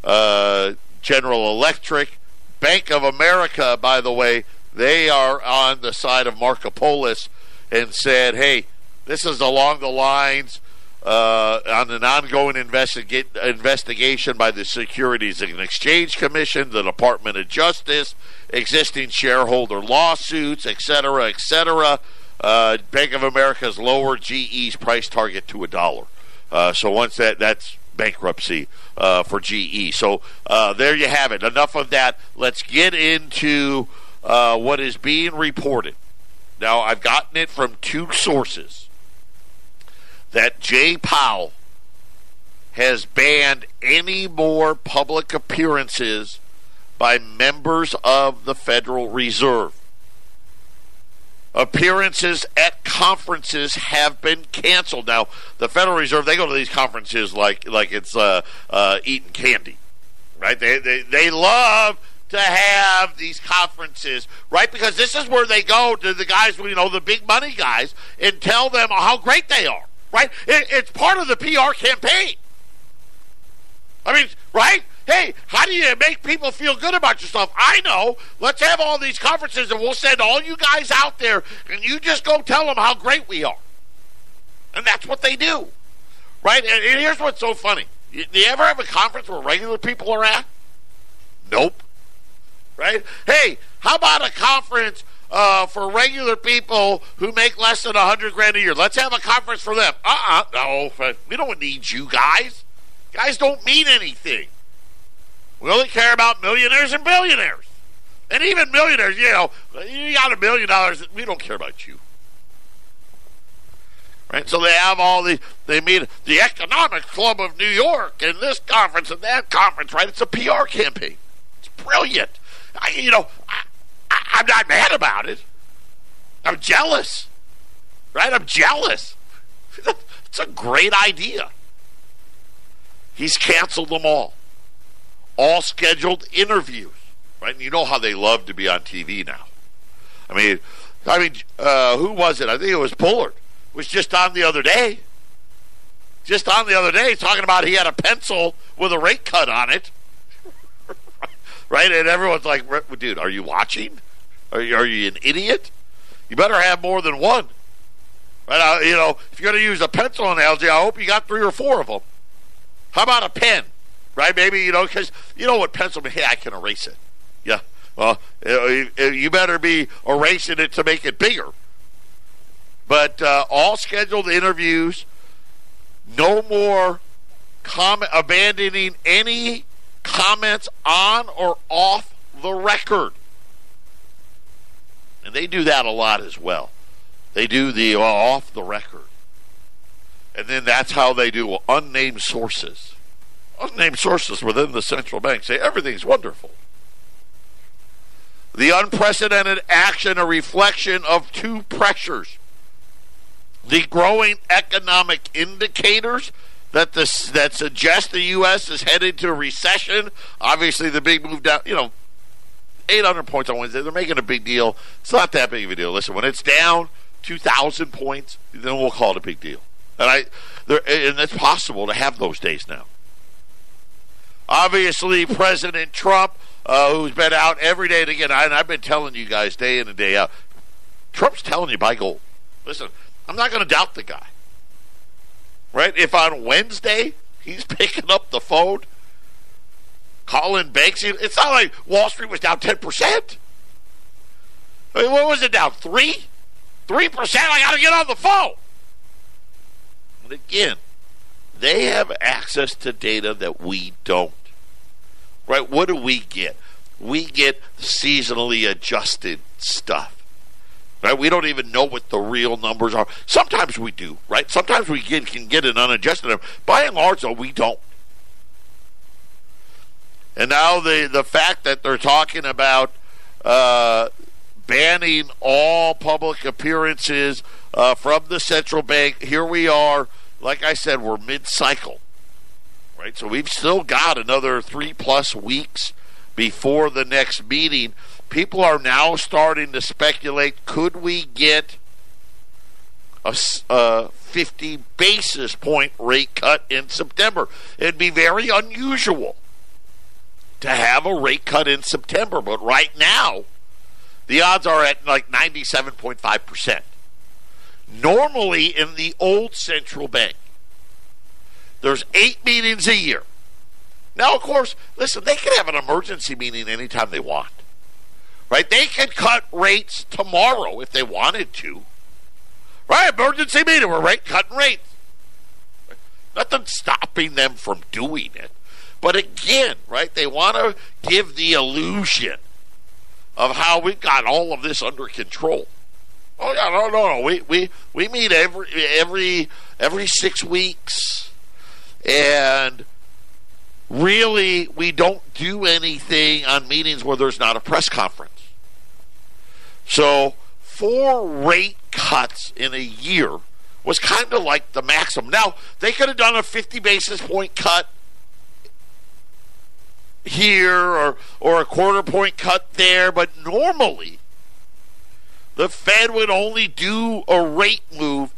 uh, 0.03 0.73
General 1.01 1.51
Electric. 1.51 2.19
Bank 2.59 2.91
of 2.91 3.03
America, 3.03 3.77
by 3.79 3.99
the 3.99 4.13
way, 4.13 4.43
they 4.73 5.09
are 5.09 5.41
on 5.41 5.81
the 5.81 5.91
side 5.91 6.27
of 6.27 6.35
Markopolos 6.35 7.29
and 7.71 7.93
said, 7.93 8.35
hey, 8.35 8.65
this 9.05 9.25
is 9.25 9.41
along 9.41 9.79
the 9.79 9.89
lines 9.89 10.59
uh, 11.03 11.59
on 11.67 11.91
an 11.91 12.03
ongoing 12.03 12.55
investiga- 12.55 13.35
investigation 13.43 14.37
by 14.37 14.51
the 14.51 14.65
Securities 14.65 15.41
and 15.41 15.59
Exchange 15.59 16.17
Commission, 16.17 16.71
the 16.71 16.83
Department 16.83 17.37
of 17.37 17.47
Justice, 17.47 18.15
existing 18.49 19.09
shareholder 19.09 19.79
lawsuits, 19.79 20.65
et 20.65 20.81
cetera, 20.81 21.29
et 21.29 21.39
cetera. 21.39 21.99
Uh, 22.39 22.77
Bank 22.91 23.13
of 23.13 23.23
America 23.23 23.65
has 23.65 23.79
lowered 23.79 24.21
GE's 24.21 24.75
price 24.75 25.07
target 25.07 25.47
to 25.47 25.63
a 25.63 25.67
dollar. 25.67 26.05
Uh, 26.51 26.73
so 26.73 26.91
once 26.91 27.15
that 27.15 27.39
that's 27.39 27.76
bankruptcy 27.97 28.67
uh, 28.95 29.23
for 29.23 29.39
GE. 29.39 29.93
So 29.93 30.21
uh, 30.45 30.73
there 30.73 30.95
you 30.95 31.07
have 31.07 31.31
it. 31.31 31.43
Enough 31.43 31.75
of 31.75 31.89
that. 31.89 32.19
Let's 32.35 32.61
get 32.61 32.93
into 32.93 33.87
uh, 34.23 34.57
what 34.57 34.79
is 34.79 34.97
being 34.97 35.35
reported. 35.35 35.95
Now, 36.59 36.79
I've 36.79 37.01
gotten 37.01 37.37
it 37.37 37.49
from 37.49 37.77
two 37.81 38.11
sources 38.11 38.89
that 40.31 40.59
Jay 40.59 40.97
Powell 40.97 41.53
has 42.73 43.05
banned 43.05 43.65
any 43.81 44.27
more 44.27 44.75
public 44.75 45.33
appearances 45.33 46.39
by 46.97 47.17
members 47.17 47.95
of 48.03 48.45
the 48.45 48.55
Federal 48.55 49.09
Reserve. 49.09 49.73
Appearances 51.57 52.45
at 52.55 52.83
conferences 52.83 53.73
have 53.73 54.21
been 54.21 54.43
canceled. 54.51 55.07
Now, 55.07 55.27
the 55.57 55.67
Federal 55.67 55.97
Reserve 55.97 56.25
they 56.25 56.35
go 56.35 56.45
to 56.45 56.53
these 56.53 56.69
conferences 56.69 57.33
like 57.33 57.67
like 57.67 57.91
it's 57.91 58.15
uh, 58.15 58.41
uh, 58.69 58.99
eating 59.03 59.31
candy, 59.31 59.77
right? 60.39 60.59
They, 60.59 60.77
they 60.77 61.01
they 61.01 61.31
love 61.31 61.97
to 62.29 62.39
have 62.39 63.17
these 63.17 63.39
conferences, 63.39 64.27
right? 64.51 64.71
Because 64.71 64.97
this 64.97 65.15
is 65.15 65.27
where 65.27 65.47
they 65.47 65.63
go 65.63 65.95
to 65.95 66.13
the 66.13 66.25
guys, 66.25 66.59
you 66.59 66.75
know, 66.75 66.89
the 66.89 67.01
big 67.01 67.27
money 67.27 67.55
guys, 67.55 67.95
and 68.19 68.39
tell 68.39 68.69
them 68.69 68.89
how 68.91 69.17
great 69.17 69.49
they 69.49 69.65
are, 69.65 69.85
right? 70.13 70.29
It, 70.45 70.67
it's 70.69 70.91
part 70.91 71.17
of 71.17 71.27
the 71.27 71.37
PR 71.37 71.73
campaign. 71.73 72.35
I 74.05 74.13
mean, 74.13 74.27
right? 74.53 74.83
Hey, 75.07 75.33
how 75.47 75.65
do 75.65 75.71
you 75.71 75.95
make 76.05 76.21
people 76.21 76.51
feel 76.51 76.75
good 76.75 76.93
about 76.93 77.21
yourself? 77.21 77.49
I 77.55 77.79
know. 77.85 78.17
Let's 78.41 78.61
have 78.61 78.81
all 78.81 78.97
these 78.97 79.17
conferences 79.17 79.71
and 79.71 79.79
we'll 79.79 79.93
send 79.93 80.19
all 80.19 80.41
you 80.41 80.57
guys 80.57 80.91
out 80.91 81.17
there 81.17 81.43
and 81.71 81.81
you 81.81 82.01
just 82.01 82.25
go 82.25 82.41
tell 82.41 82.65
them 82.65 82.75
how 82.75 82.93
great 82.93 83.27
we 83.29 83.45
are. 83.45 83.57
And 84.73 84.85
that's 84.85 85.07
what 85.07 85.21
they 85.21 85.37
do. 85.37 85.69
Right? 86.43 86.61
And, 86.61 86.83
and 86.83 86.99
here's 86.99 87.21
what's 87.21 87.39
so 87.39 87.53
funny. 87.53 87.85
You, 88.11 88.25
do 88.25 88.37
you 88.37 88.47
ever 88.47 88.63
have 88.65 88.79
a 88.79 88.83
conference 88.83 89.29
where 89.29 89.41
regular 89.41 89.77
people 89.77 90.11
are 90.11 90.25
at? 90.25 90.45
Nope. 91.49 91.81
Right? 92.75 93.01
Hey, 93.25 93.59
how 93.79 93.95
about 93.95 94.27
a 94.27 94.31
conference 94.31 95.05
uh, 95.31 95.67
for 95.67 95.89
regular 95.89 96.35
people 96.35 97.01
who 97.15 97.31
make 97.31 97.57
less 97.57 97.83
than 97.83 97.95
a 97.95 98.05
hundred 98.05 98.33
grand 98.33 98.57
a 98.57 98.59
year? 98.59 98.73
Let's 98.73 98.97
have 98.97 99.13
a 99.13 99.19
conference 99.19 99.61
for 99.61 99.73
them. 99.73 99.93
Uh-uh. 100.03 100.43
No, 100.53 100.91
we 101.29 101.37
don't 101.37 101.61
need 101.61 101.89
you 101.89 102.09
guys. 102.09 102.65
Guys 103.13 103.37
don't 103.37 103.65
mean 103.65 103.87
anything. 103.87 104.49
We 105.59 105.71
only 105.71 105.87
care 105.87 106.13
about 106.13 106.41
millionaires 106.41 106.93
and 106.93 107.03
billionaires. 107.03 107.65
And 108.29 108.43
even 108.43 108.71
millionaires, 108.71 109.17
you 109.17 109.31
know, 109.31 109.51
you 109.87 110.13
got 110.13 110.31
a 110.31 110.37
million 110.37 110.67
dollars, 110.67 111.03
we 111.13 111.25
don't 111.25 111.39
care 111.39 111.55
about 111.55 111.87
you. 111.87 111.99
Right? 114.31 114.47
So 114.49 114.61
they 114.61 114.73
have 114.73 114.99
all 114.99 115.23
the, 115.23 115.39
they 115.65 115.79
meet 115.79 116.07
the 116.25 116.41
Economic 116.41 117.03
Club 117.03 117.39
of 117.39 117.57
New 117.57 117.67
York 117.67 118.21
and 118.21 118.39
this 118.39 118.59
conference 118.59 119.09
and 119.09 119.21
that 119.21 119.49
conference, 119.49 119.93
right? 119.93 120.09
It's 120.09 120.19
a 120.19 120.25
PR 120.25 120.65
campaign. 120.67 121.15
It's 121.59 121.69
brilliant. 121.69 122.31
I, 122.75 122.89
you 122.89 123.09
know, 123.09 123.27
I, 123.47 123.61
I, 124.11 124.19
I'm 124.33 124.45
not 124.45 124.67
mad 124.67 124.91
about 124.91 125.29
it. 125.29 125.43
I'm 126.43 126.59
jealous, 126.59 127.27
right? 128.13 128.33
I'm 128.33 128.45
jealous. 128.45 129.15
It's 130.27 130.39
a 130.39 130.51
great 130.51 130.93
idea. 131.03 131.49
He's 133.15 133.37
canceled 133.37 133.89
them 133.89 134.05
all. 134.05 134.33
All 135.37 135.61
scheduled 135.61 136.25
interviews, 136.33 136.91
right? 137.41 137.53
And 137.53 137.63
you 137.63 137.69
know 137.69 137.85
how 137.85 137.99
they 137.99 138.13
love 138.13 138.45
to 138.47 138.53
be 138.53 138.67
on 138.67 138.81
TV 138.81 139.25
now. 139.25 139.45
I 140.29 140.35
mean, 140.35 140.59
I 141.05 141.19
mean, 141.19 141.33
uh, 141.57 141.97
who 141.97 142.11
was 142.11 142.41
it? 142.41 142.49
I 142.49 142.57
think 142.57 142.71
it 142.71 142.77
was 142.77 142.93
Bullard. 142.93 143.33
Was 143.73 143.87
just 143.87 144.13
on 144.13 144.33
the 144.33 144.43
other 144.43 144.61
day. 144.61 144.99
Just 146.25 146.49
on 146.49 146.67
the 146.67 146.77
other 146.77 146.91
day, 146.91 147.15
talking 147.15 147.43
about 147.43 147.65
he 147.65 147.75
had 147.75 147.87
a 147.87 147.93
pencil 147.93 148.55
with 148.77 148.91
a 148.91 148.99
rate 148.99 149.23
cut 149.23 149.47
on 149.47 149.69
it. 149.69 149.91
right? 151.69 151.89
And 151.89 152.07
everyone's 152.07 152.43
like, 152.43 152.65
dude, 152.99 153.17
are 153.17 153.29
you 153.29 153.43
watching? 153.43 153.99
Are 154.51 154.61
you, 154.61 154.75
are 154.75 154.85
you 154.85 155.07
an 155.07 155.17
idiot? 155.21 155.71
You 156.29 156.35
better 156.35 156.59
have 156.59 156.81
more 156.81 157.01
than 157.01 157.19
one. 157.19 157.47
Right? 158.47 158.59
Uh, 158.59 158.79
you 158.81 158.93
know, 158.93 159.17
if 159.31 159.39
you're 159.39 159.51
going 159.51 159.61
to 159.61 159.65
use 159.65 159.79
a 159.79 159.87
pencil 159.87 160.29
analogy, 160.29 160.67
I 160.67 160.81
hope 160.81 160.99
you 160.99 161.07
got 161.07 161.27
three 161.27 161.41
or 161.41 161.51
four 161.51 161.79
of 161.79 161.87
them. 161.87 162.01
How 162.91 163.03
about 163.03 163.23
a 163.23 163.29
pen? 163.29 163.63
Right? 164.17 164.35
Maybe, 164.35 164.61
you 164.63 164.71
know, 164.71 164.83
because 164.83 165.11
you 165.35 165.45
know 165.45 165.59
what 165.59 165.73
pencil? 165.73 166.01
Hey, 166.01 166.25
I 166.27 166.33
can 166.33 166.51
erase 166.51 166.87
it. 166.87 166.97
Yeah. 167.45 167.59
Well, 167.95 168.19
you 168.43 169.29
better 169.29 169.59
be 169.59 169.87
erasing 170.07 170.57
it 170.57 170.71
to 170.73 170.83
make 170.83 171.05
it 171.05 171.19
bigger. 171.19 171.49
But 172.87 173.21
uh, 173.21 173.45
all 173.49 173.77
scheduled 173.77 174.27
interviews, 174.27 175.05
no 176.17 176.41
more 176.41 176.99
comment, 177.61 178.09
abandoning 178.11 178.95
any 179.05 179.65
comments 180.01 180.67
on 180.83 181.29
or 181.37 181.59
off 181.69 182.15
the 182.41 182.53
record. 182.53 183.13
And 185.23 185.35
they 185.35 185.45
do 185.45 185.63
that 185.63 185.85
a 185.85 185.91
lot 185.91 186.21
as 186.21 186.39
well. 186.39 186.71
They 187.35 187.45
do 187.45 187.71
the 187.71 187.95
uh, 187.95 187.99
off 187.99 188.51
the 188.51 188.63
record. 188.63 189.01
And 190.33 190.47
then 190.47 190.65
that's 190.65 190.93
how 190.93 191.13
they 191.13 191.29
do 191.29 191.59
unnamed 191.69 192.21
sources. 192.21 192.95
Unnamed 193.59 193.97
sources 193.97 194.43
within 194.43 194.71
the 194.71 194.81
central 194.81 195.19
bank 195.19 195.43
say 195.43 195.57
everything's 195.57 196.05
wonderful. 196.05 196.51
The 198.53 198.71
unprecedented 198.71 199.61
action, 199.69 200.17
a 200.17 200.25
reflection 200.25 201.03
of 201.07 201.31
two 201.31 201.63
pressures. 201.63 202.37
The 203.67 203.85
growing 203.87 204.37
economic 204.49 205.29
indicators 205.33 206.31
that 206.71 206.93
this 206.93 207.29
that 207.31 207.53
suggest 207.53 208.11
the 208.11 208.21
U.S. 208.21 208.69
is 208.69 208.83
headed 208.83 209.17
to 209.19 209.29
a 209.29 209.33
recession. 209.33 210.09
Obviously, 210.41 210.89
the 210.89 211.01
big 211.01 211.23
move 211.23 211.43
down, 211.43 211.61
you 211.65 211.75
know, 211.75 211.91
800 212.89 213.23
points 213.23 213.49
on 213.49 213.57
Wednesday. 213.57 213.81
They're 213.81 213.91
making 213.91 214.17
a 214.17 214.23
big 214.23 214.43
deal. 214.43 214.75
It's 215.01 215.11
not 215.11 215.31
that 215.33 215.49
big 215.49 215.65
of 215.65 215.71
a 215.71 215.75
deal. 215.75 215.91
Listen, 215.91 216.15
when 216.15 216.25
it's 216.25 216.41
down 216.41 216.89
2,000 217.23 217.91
points, 217.91 218.37
then 218.53 218.77
we'll 218.77 218.91
call 218.91 219.11
it 219.11 219.17
a 219.17 219.21
big 219.21 219.39
deal. 219.39 219.59
And 219.99 220.09
I, 220.09 220.17
and 220.67 221.19
it's 221.19 221.35
possible 221.35 221.87
to 221.87 221.93
have 221.93 222.17
those 222.17 222.39
days 222.39 222.67
now. 222.67 222.85
Obviously, 224.49 225.25
President 225.25 225.91
Trump, 225.91 226.33
uh, 226.65 226.93
who's 226.93 227.11
been 227.11 227.33
out 227.33 227.59
every 227.59 227.87
day 227.87 228.01
and 228.01 228.09
again, 228.09 228.31
and 228.31 228.53
I've 228.53 228.67
been 228.67 228.81
telling 228.81 229.15
you 229.15 229.25
guys 229.25 229.55
day 229.55 229.79
in 229.79 229.87
and 229.87 229.97
day 229.97 230.15
out, 230.15 230.31
Trump's 231.11 231.41
telling 231.41 231.69
you 231.69 231.77
buy 231.77 231.95
gold. 231.95 232.21
Listen, 232.65 232.89
I'm 233.27 233.35
not 233.35 233.51
going 233.51 233.61
to 233.61 233.67
doubt 233.67 233.95
the 233.95 234.03
guy. 234.03 234.27
Right? 235.73 235.95
If 235.97 236.15
on 236.15 236.43
Wednesday 236.43 237.13
he's 237.41 237.63
picking 237.65 238.09
up 238.09 238.29
the 238.31 238.39
phone, 238.39 238.79
calling 240.25 240.69
banks, 240.69 241.03
it's 241.03 241.37
not 241.37 241.51
like 241.51 241.73
Wall 241.87 242.09
Street 242.09 242.29
was 242.29 242.39
down 242.39 242.59
10%. 242.59 243.37
I 244.95 245.01
mean, 245.01 245.11
what 245.11 245.27
was 245.27 245.41
it 245.41 245.51
down? 245.51 245.71
Three? 245.71 246.25
3%? 246.87 247.35
I 247.35 247.59
got 247.59 247.73
to 247.73 247.81
get 247.81 247.93
on 247.93 248.07
the 248.07 248.15
phone. 248.15 248.53
And 250.23 250.33
again, 250.33 250.77
they 251.59 251.85
have 251.85 252.11
access 252.21 252.75
to 252.75 252.93
data 252.93 253.33
that 253.33 253.61
we 253.61 253.93
don't. 254.03 254.33
Right? 255.47 255.69
What 255.69 255.87
do 255.87 255.95
we 255.95 256.19
get? 256.19 256.57
We 256.99 257.25
get 257.25 257.61
seasonally 257.77 258.69
adjusted 258.69 259.39
stuff. 259.57 260.13
Right? 261.03 261.17
We 261.17 261.29
don't 261.29 261.45
even 261.45 261.71
know 261.71 261.83
what 261.83 262.09
the 262.09 262.19
real 262.19 262.57
numbers 262.57 262.93
are. 262.93 263.07
Sometimes 263.25 263.77
we 263.77 263.91
do, 263.91 264.17
right? 264.27 264.49
Sometimes 264.49 264.89
we 264.89 265.01
get, 265.01 265.27
can 265.27 265.47
get 265.47 265.63
an 265.63 265.77
unadjusted 265.77 266.29
number. 266.29 266.43
By 266.65 266.83
and 266.83 266.95
large, 266.95 267.21
though, 267.21 267.31
we 267.31 267.51
don't. 267.51 267.79
And 270.35 270.51
now 270.51 270.79
the 270.79 271.09
the 271.11 271.23
fact 271.23 271.63
that 271.63 271.81
they're 271.81 271.97
talking 271.97 272.45
about 272.45 272.91
uh, 273.43 274.09
banning 274.67 275.31
all 275.39 275.95
public 275.95 276.45
appearances 276.45 277.41
uh, 277.73 277.95
from 277.95 278.25
the 278.27 278.39
central 278.39 278.83
bank. 278.83 279.23
Here 279.23 279.45
we 279.45 279.67
are. 279.67 280.07
Like 280.39 280.63
I 280.63 280.73
said, 280.73 281.01
we're 281.01 281.17
mid-cycle, 281.17 281.99
right? 282.97 283.17
So 283.17 283.27
we've 283.27 283.49
still 283.49 283.83
got 283.83 284.17
another 284.17 284.61
three 284.61 284.93
plus 284.93 285.35
weeks 285.35 285.93
before 286.35 286.89
the 286.89 287.05
next 287.05 287.47
meeting 287.49 287.93
people 288.29 288.63
are 288.63 288.79
now 288.79 289.15
starting 289.15 289.71
to 289.71 289.81
speculate 289.81 290.65
could 290.65 290.95
we 290.95 291.25
get 291.25 291.77
a, 293.23 293.35
a 293.69 294.09
50 294.09 294.79
basis 294.95 295.55
point 295.55 295.91
rate 295.99 296.35
cut 296.35 296.65
in 296.69 296.89
September? 296.89 297.49
It'd 297.77 297.97
be 297.97 298.09
very 298.09 298.49
unusual 298.49 299.35
to 300.59 300.69
have 300.69 301.05
a 301.05 301.15
rate 301.15 301.45
cut 301.45 301.67
in 301.67 301.83
September, 301.83 302.41
but 302.41 302.61
right 302.63 302.97
now, 302.97 303.45
the 304.27 304.41
odds 304.41 304.65
are 304.65 304.83
at 304.83 305.05
like 305.05 305.29
97.5%. 305.29 306.81
Normally, 307.91 308.67
in 308.67 308.95
the 308.95 309.15
old 309.19 309.55
central 309.55 310.07
bank, 310.07 310.35
there's 311.81 312.03
eight 312.13 312.43
meetings 312.45 312.87
a 312.87 312.95
year. 312.95 313.23
Now, 314.15 314.35
of 314.35 314.41
course, 314.41 314.75
listen, 314.97 315.23
they 315.23 315.35
can 315.35 315.53
have 315.57 315.67
an 315.67 315.75
emergency 315.75 316.35
meeting 316.35 316.67
anytime 316.67 317.11
they 317.11 317.19
want 317.19 317.51
right? 318.49 318.69
They 318.69 318.85
could 318.85 319.15
cut 319.15 319.45
rates 319.51 320.05
tomorrow 320.09 320.79
if 320.79 320.91
they 320.91 321.03
wanted 321.03 321.53
to. 321.53 321.83
Right? 322.87 323.13
Emergency 323.13 323.63
meeting, 323.65 323.89
we're 323.89 324.01
rate 324.01 324.25
cutting 324.25 324.57
rates. 324.57 324.93
Nothing 326.35 326.65
stopping 326.65 327.35
them 327.35 327.55
from 327.55 327.81
doing 327.91 328.31
it. 328.35 328.51
But 329.01 329.15
again, 329.15 329.75
right, 329.87 330.13
they 330.13 330.27
want 330.27 330.55
to 330.55 330.75
give 331.07 331.35
the 331.35 331.53
illusion 331.53 332.37
of 333.35 333.55
how 333.55 333.79
we've 333.79 333.99
got 333.99 334.25
all 334.25 334.53
of 334.53 334.61
this 334.61 334.81
under 334.81 335.07
control. 335.07 335.67
Oh 336.39 336.53
yeah, 336.53 336.69
no, 336.69 336.89
no, 336.89 337.17
no. 337.17 337.21
We 337.21 337.41
we 337.41 337.69
we 337.93 338.07
meet 338.07 338.31
every 338.31 338.67
every 338.73 339.49
every 339.79 340.07
six 340.07 340.43
weeks, 340.43 341.31
and 342.05 342.85
really 343.89 344.67
we 344.75 344.91
don't 344.91 345.21
do 345.33 345.65
anything 345.65 346.45
on 346.45 346.67
meetings 346.67 347.03
where 347.03 347.17
there's 347.17 347.39
not 347.39 347.55
a 347.55 347.59
press 347.59 347.89
conference. 347.89 348.49
So 349.87 350.35
four 350.61 351.27
rate 351.27 351.77
cuts 351.91 352.53
in 352.55 352.73
a 352.73 352.77
year 352.77 353.37
was 353.83 353.97
kind 353.99 354.31
of 354.31 354.43
like 354.43 354.73
the 354.73 354.81
maximum. 354.81 355.31
Now, 355.31 355.55
they 355.79 355.91
could 355.91 356.09
have 356.09 356.17
done 356.17 356.35
a 356.35 356.43
50 356.43 356.79
basis 356.79 357.21
point 357.21 357.55
cut 357.55 357.87
here 360.25 360.77
or, 360.77 361.17
or 361.39 361.61
a 361.61 361.65
quarter 361.65 362.03
point 362.03 362.37
cut 362.37 362.73
there, 362.73 363.11
but 363.11 363.29
normally 363.43 364.19
the 365.57 365.67
Fed 365.67 366.11
would 366.11 366.29
only 366.29 366.67
do 366.67 367.23
a 367.27 367.45
rate 367.45 367.81
move 367.95 368.33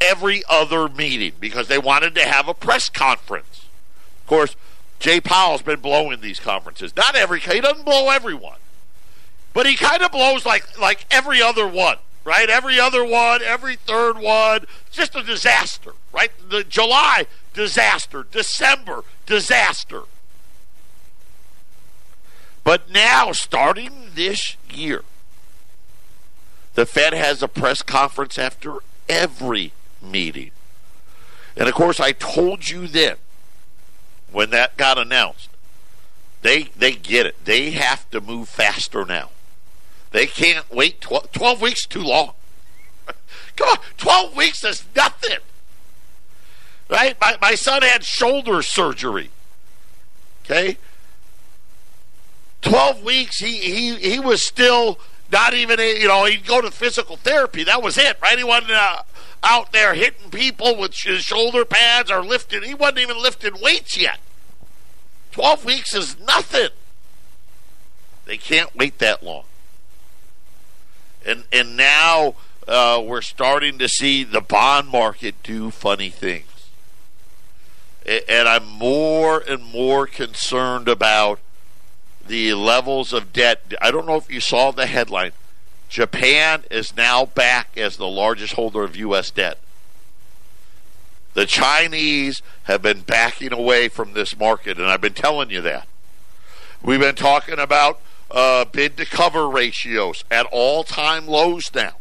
every 0.00 0.42
other 0.48 0.88
meeting 0.88 1.32
because 1.40 1.68
they 1.68 1.78
wanted 1.78 2.14
to 2.16 2.24
have 2.24 2.48
a 2.48 2.54
press 2.54 2.90
conference. 2.90 3.66
Of 4.20 4.26
course, 4.26 4.56
Jay 4.98 5.20
Powell's 5.20 5.62
been 5.62 5.80
blowing 5.80 6.20
these 6.20 6.38
conferences. 6.38 6.94
Not 6.94 7.16
every 7.16 7.40
he 7.40 7.60
doesn't 7.60 7.84
blow 7.84 8.10
everyone 8.10 8.58
but 9.56 9.64
he 9.64 9.74
kind 9.74 10.02
of 10.02 10.12
blows 10.12 10.44
like 10.44 10.78
like 10.78 11.06
every 11.10 11.40
other 11.40 11.66
one, 11.66 11.96
right? 12.24 12.50
Every 12.50 12.78
other 12.78 13.02
one, 13.02 13.40
every 13.40 13.76
third 13.76 14.18
one, 14.18 14.66
just 14.90 15.16
a 15.16 15.22
disaster, 15.22 15.92
right? 16.12 16.30
The 16.50 16.62
July 16.62 17.26
disaster, 17.54 18.26
December 18.30 19.02
disaster. 19.24 20.02
But 22.64 22.90
now, 22.90 23.32
starting 23.32 24.10
this 24.14 24.58
year, 24.70 25.04
the 26.76 26.86
Fed 26.86 27.14
has 27.14 27.42
a 27.42 27.48
press 27.48 27.82
conference 27.82 28.38
after 28.38 28.76
every 29.08 29.72
meeting. 30.00 30.50
And 31.56 31.68
of 31.68 31.74
course, 31.74 31.98
I 31.98 32.12
told 32.12 32.68
you 32.68 32.86
then 32.86 33.16
when 34.30 34.50
that 34.50 34.76
got 34.76 34.98
announced, 34.98 35.48
they 36.42 36.64
they 36.76 36.92
get 36.92 37.26
it. 37.26 37.44
They 37.44 37.70
have 37.70 38.08
to 38.10 38.20
move 38.20 38.48
faster 38.48 39.06
now. 39.06 39.30
They 40.12 40.26
can't 40.26 40.70
wait 40.70 41.00
12, 41.00 41.32
12 41.32 41.60
weeks 41.62 41.86
too 41.86 42.02
long. 42.02 42.32
Come 43.56 43.68
on, 43.68 43.78
12 43.96 44.36
weeks 44.36 44.62
is 44.62 44.84
nothing. 44.94 45.38
Right? 46.88 47.16
My, 47.20 47.36
my 47.40 47.54
son 47.54 47.82
had 47.82 48.04
shoulder 48.04 48.62
surgery. 48.62 49.30
Okay? 50.44 50.76
12 52.62 53.02
weeks, 53.02 53.38
he, 53.38 53.56
he, 53.56 53.94
he 53.96 54.20
was 54.20 54.42
still 54.42 54.98
not 55.30 55.54
even, 55.54 55.80
a, 55.80 55.98
you 56.00 56.08
know, 56.08 56.24
he'd 56.24 56.46
go 56.46 56.60
to 56.60 56.70
physical 56.70 57.16
therapy. 57.16 57.64
That 57.64 57.82
was 57.82 57.98
it, 57.98 58.16
right? 58.22 58.38
He 58.38 58.44
wasn't 58.44 58.72
uh, 58.72 59.02
out 59.42 59.72
there 59.72 59.94
hitting 59.94 60.30
people 60.30 60.76
with 60.76 60.94
his 60.94 61.22
shoulder 61.22 61.64
pads 61.64 62.10
or 62.10 62.22
lifting. 62.22 62.62
He 62.62 62.74
wasn't 62.74 62.98
even 63.00 63.20
lifting 63.20 63.60
weights 63.60 63.96
yet. 63.96 64.18
12 65.32 65.64
weeks 65.64 65.94
is 65.94 66.18
nothing. 66.18 66.70
They 68.24 68.36
can't 68.36 68.74
wait 68.74 68.98
that 68.98 69.22
long. 69.22 69.44
And, 71.24 71.44
and 71.52 71.76
now 71.76 72.34
uh, 72.68 73.02
we're 73.04 73.20
starting 73.20 73.78
to 73.78 73.88
see 73.88 74.24
the 74.24 74.40
bond 74.40 74.88
market 74.88 75.34
do 75.42 75.70
funny 75.70 76.10
things. 76.10 76.70
And 78.06 78.48
I'm 78.48 78.66
more 78.66 79.40
and 79.40 79.64
more 79.64 80.06
concerned 80.06 80.88
about 80.88 81.40
the 82.28 82.54
levels 82.54 83.12
of 83.12 83.32
debt. 83.32 83.74
I 83.80 83.90
don't 83.90 84.06
know 84.06 84.16
if 84.16 84.30
you 84.30 84.40
saw 84.40 84.70
the 84.70 84.86
headline. 84.86 85.32
Japan 85.88 86.64
is 86.70 86.96
now 86.96 87.26
back 87.26 87.76
as 87.76 87.96
the 87.96 88.08
largest 88.08 88.54
holder 88.54 88.82
of 88.82 88.96
U.S. 88.96 89.30
debt. 89.30 89.58
The 91.34 91.46
Chinese 91.46 92.42
have 92.64 92.82
been 92.82 93.00
backing 93.00 93.52
away 93.52 93.88
from 93.88 94.14
this 94.14 94.36
market, 94.38 94.78
and 94.78 94.86
I've 94.86 95.00
been 95.00 95.12
telling 95.12 95.50
you 95.50 95.60
that. 95.60 95.86
We've 96.82 97.00
been 97.00 97.14
talking 97.14 97.58
about 97.58 98.00
uh, 98.30 98.64
bid 98.64 98.96
to 98.96 99.04
cover 99.04 99.48
ratios 99.48 100.24
at 100.30 100.46
all 100.50 100.82
time 100.82 101.26
lows 101.26 101.70
now. 101.74 101.92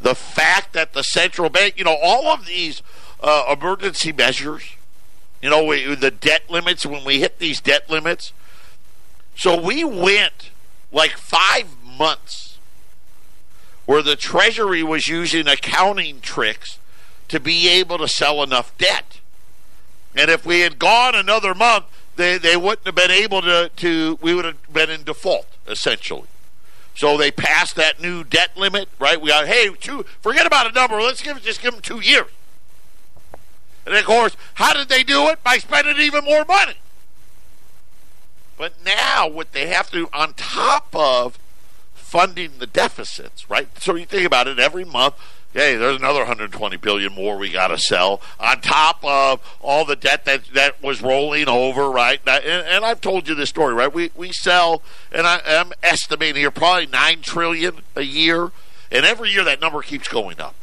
The 0.00 0.14
fact 0.14 0.72
that 0.72 0.92
the 0.92 1.02
central 1.02 1.48
bank, 1.48 1.74
you 1.78 1.84
know, 1.84 1.96
all 2.02 2.26
of 2.26 2.46
these 2.46 2.82
uh, 3.22 3.54
emergency 3.56 4.12
measures, 4.12 4.74
you 5.40 5.48
know, 5.48 5.64
we, 5.64 5.94
the 5.94 6.10
debt 6.10 6.50
limits, 6.50 6.84
when 6.84 7.04
we 7.04 7.20
hit 7.20 7.38
these 7.38 7.60
debt 7.60 7.88
limits, 7.88 8.32
so 9.34 9.60
we 9.60 9.84
went 9.84 10.50
like 10.90 11.12
five 11.12 11.68
months 11.84 12.58
where 13.86 14.02
the 14.02 14.16
Treasury 14.16 14.82
was 14.82 15.08
using 15.08 15.48
accounting 15.48 16.20
tricks 16.20 16.78
to 17.28 17.40
be 17.40 17.68
able 17.68 17.98
to 17.98 18.08
sell 18.08 18.42
enough 18.42 18.76
debt. 18.78 19.20
And 20.14 20.30
if 20.30 20.44
we 20.44 20.60
had 20.60 20.78
gone 20.78 21.14
another 21.14 21.54
month, 21.54 21.86
they, 22.16 22.38
they 22.38 22.56
wouldn't 22.56 22.86
have 22.86 22.94
been 22.94 23.10
able 23.10 23.40
to, 23.42 23.70
to, 23.76 24.18
we 24.20 24.34
would 24.34 24.44
have 24.44 24.72
been 24.72 24.90
in 24.90 25.02
default, 25.02 25.46
essentially. 25.66 26.28
So 26.94 27.16
they 27.16 27.30
passed 27.30 27.76
that 27.76 28.00
new 28.00 28.22
debt 28.22 28.50
limit, 28.56 28.88
right? 28.98 29.20
We 29.20 29.30
got, 29.30 29.46
hey, 29.46 29.70
two, 29.80 30.04
forget 30.20 30.46
about 30.46 30.70
a 30.70 30.72
number. 30.72 31.00
Let's 31.00 31.22
give 31.22 31.40
just 31.42 31.62
give 31.62 31.72
them 31.72 31.80
two 31.80 32.00
years. 32.00 32.28
And 33.86 33.94
of 33.96 34.04
course, 34.04 34.36
how 34.54 34.74
did 34.74 34.88
they 34.88 35.02
do 35.02 35.28
it? 35.28 35.42
By 35.42 35.56
spending 35.58 35.98
even 35.98 36.24
more 36.24 36.44
money. 36.44 36.74
But 38.62 38.74
now, 38.84 39.26
what 39.26 39.50
they 39.50 39.66
have 39.66 39.90
to, 39.90 40.04
do 40.04 40.08
on 40.12 40.34
top 40.34 40.94
of 40.94 41.36
funding 41.94 42.58
the 42.60 42.66
deficits, 42.68 43.50
right? 43.50 43.66
So 43.80 43.96
you 43.96 44.06
think 44.06 44.24
about 44.24 44.46
it 44.46 44.60
every 44.60 44.84
month. 44.84 45.16
Hey, 45.52 45.74
there's 45.74 45.96
another 45.96 46.20
120 46.20 46.76
billion 46.76 47.12
more 47.12 47.36
we 47.36 47.50
got 47.50 47.68
to 47.68 47.78
sell 47.78 48.22
on 48.38 48.60
top 48.60 49.04
of 49.04 49.40
all 49.60 49.84
the 49.84 49.96
debt 49.96 50.26
that 50.26 50.44
that 50.54 50.80
was 50.80 51.02
rolling 51.02 51.48
over, 51.48 51.90
right? 51.90 52.20
And, 52.24 52.44
and 52.46 52.84
I've 52.84 53.00
told 53.00 53.26
you 53.26 53.34
this 53.34 53.48
story, 53.48 53.74
right? 53.74 53.92
We 53.92 54.12
we 54.14 54.30
sell, 54.30 54.80
and 55.10 55.26
I, 55.26 55.40
I'm 55.44 55.72
estimating 55.82 56.36
here 56.36 56.52
probably 56.52 56.86
nine 56.86 57.20
trillion 57.22 57.80
a 57.96 58.02
year, 58.02 58.52
and 58.92 59.04
every 59.04 59.30
year 59.30 59.42
that 59.42 59.60
number 59.60 59.82
keeps 59.82 60.06
going 60.06 60.40
up. 60.40 60.54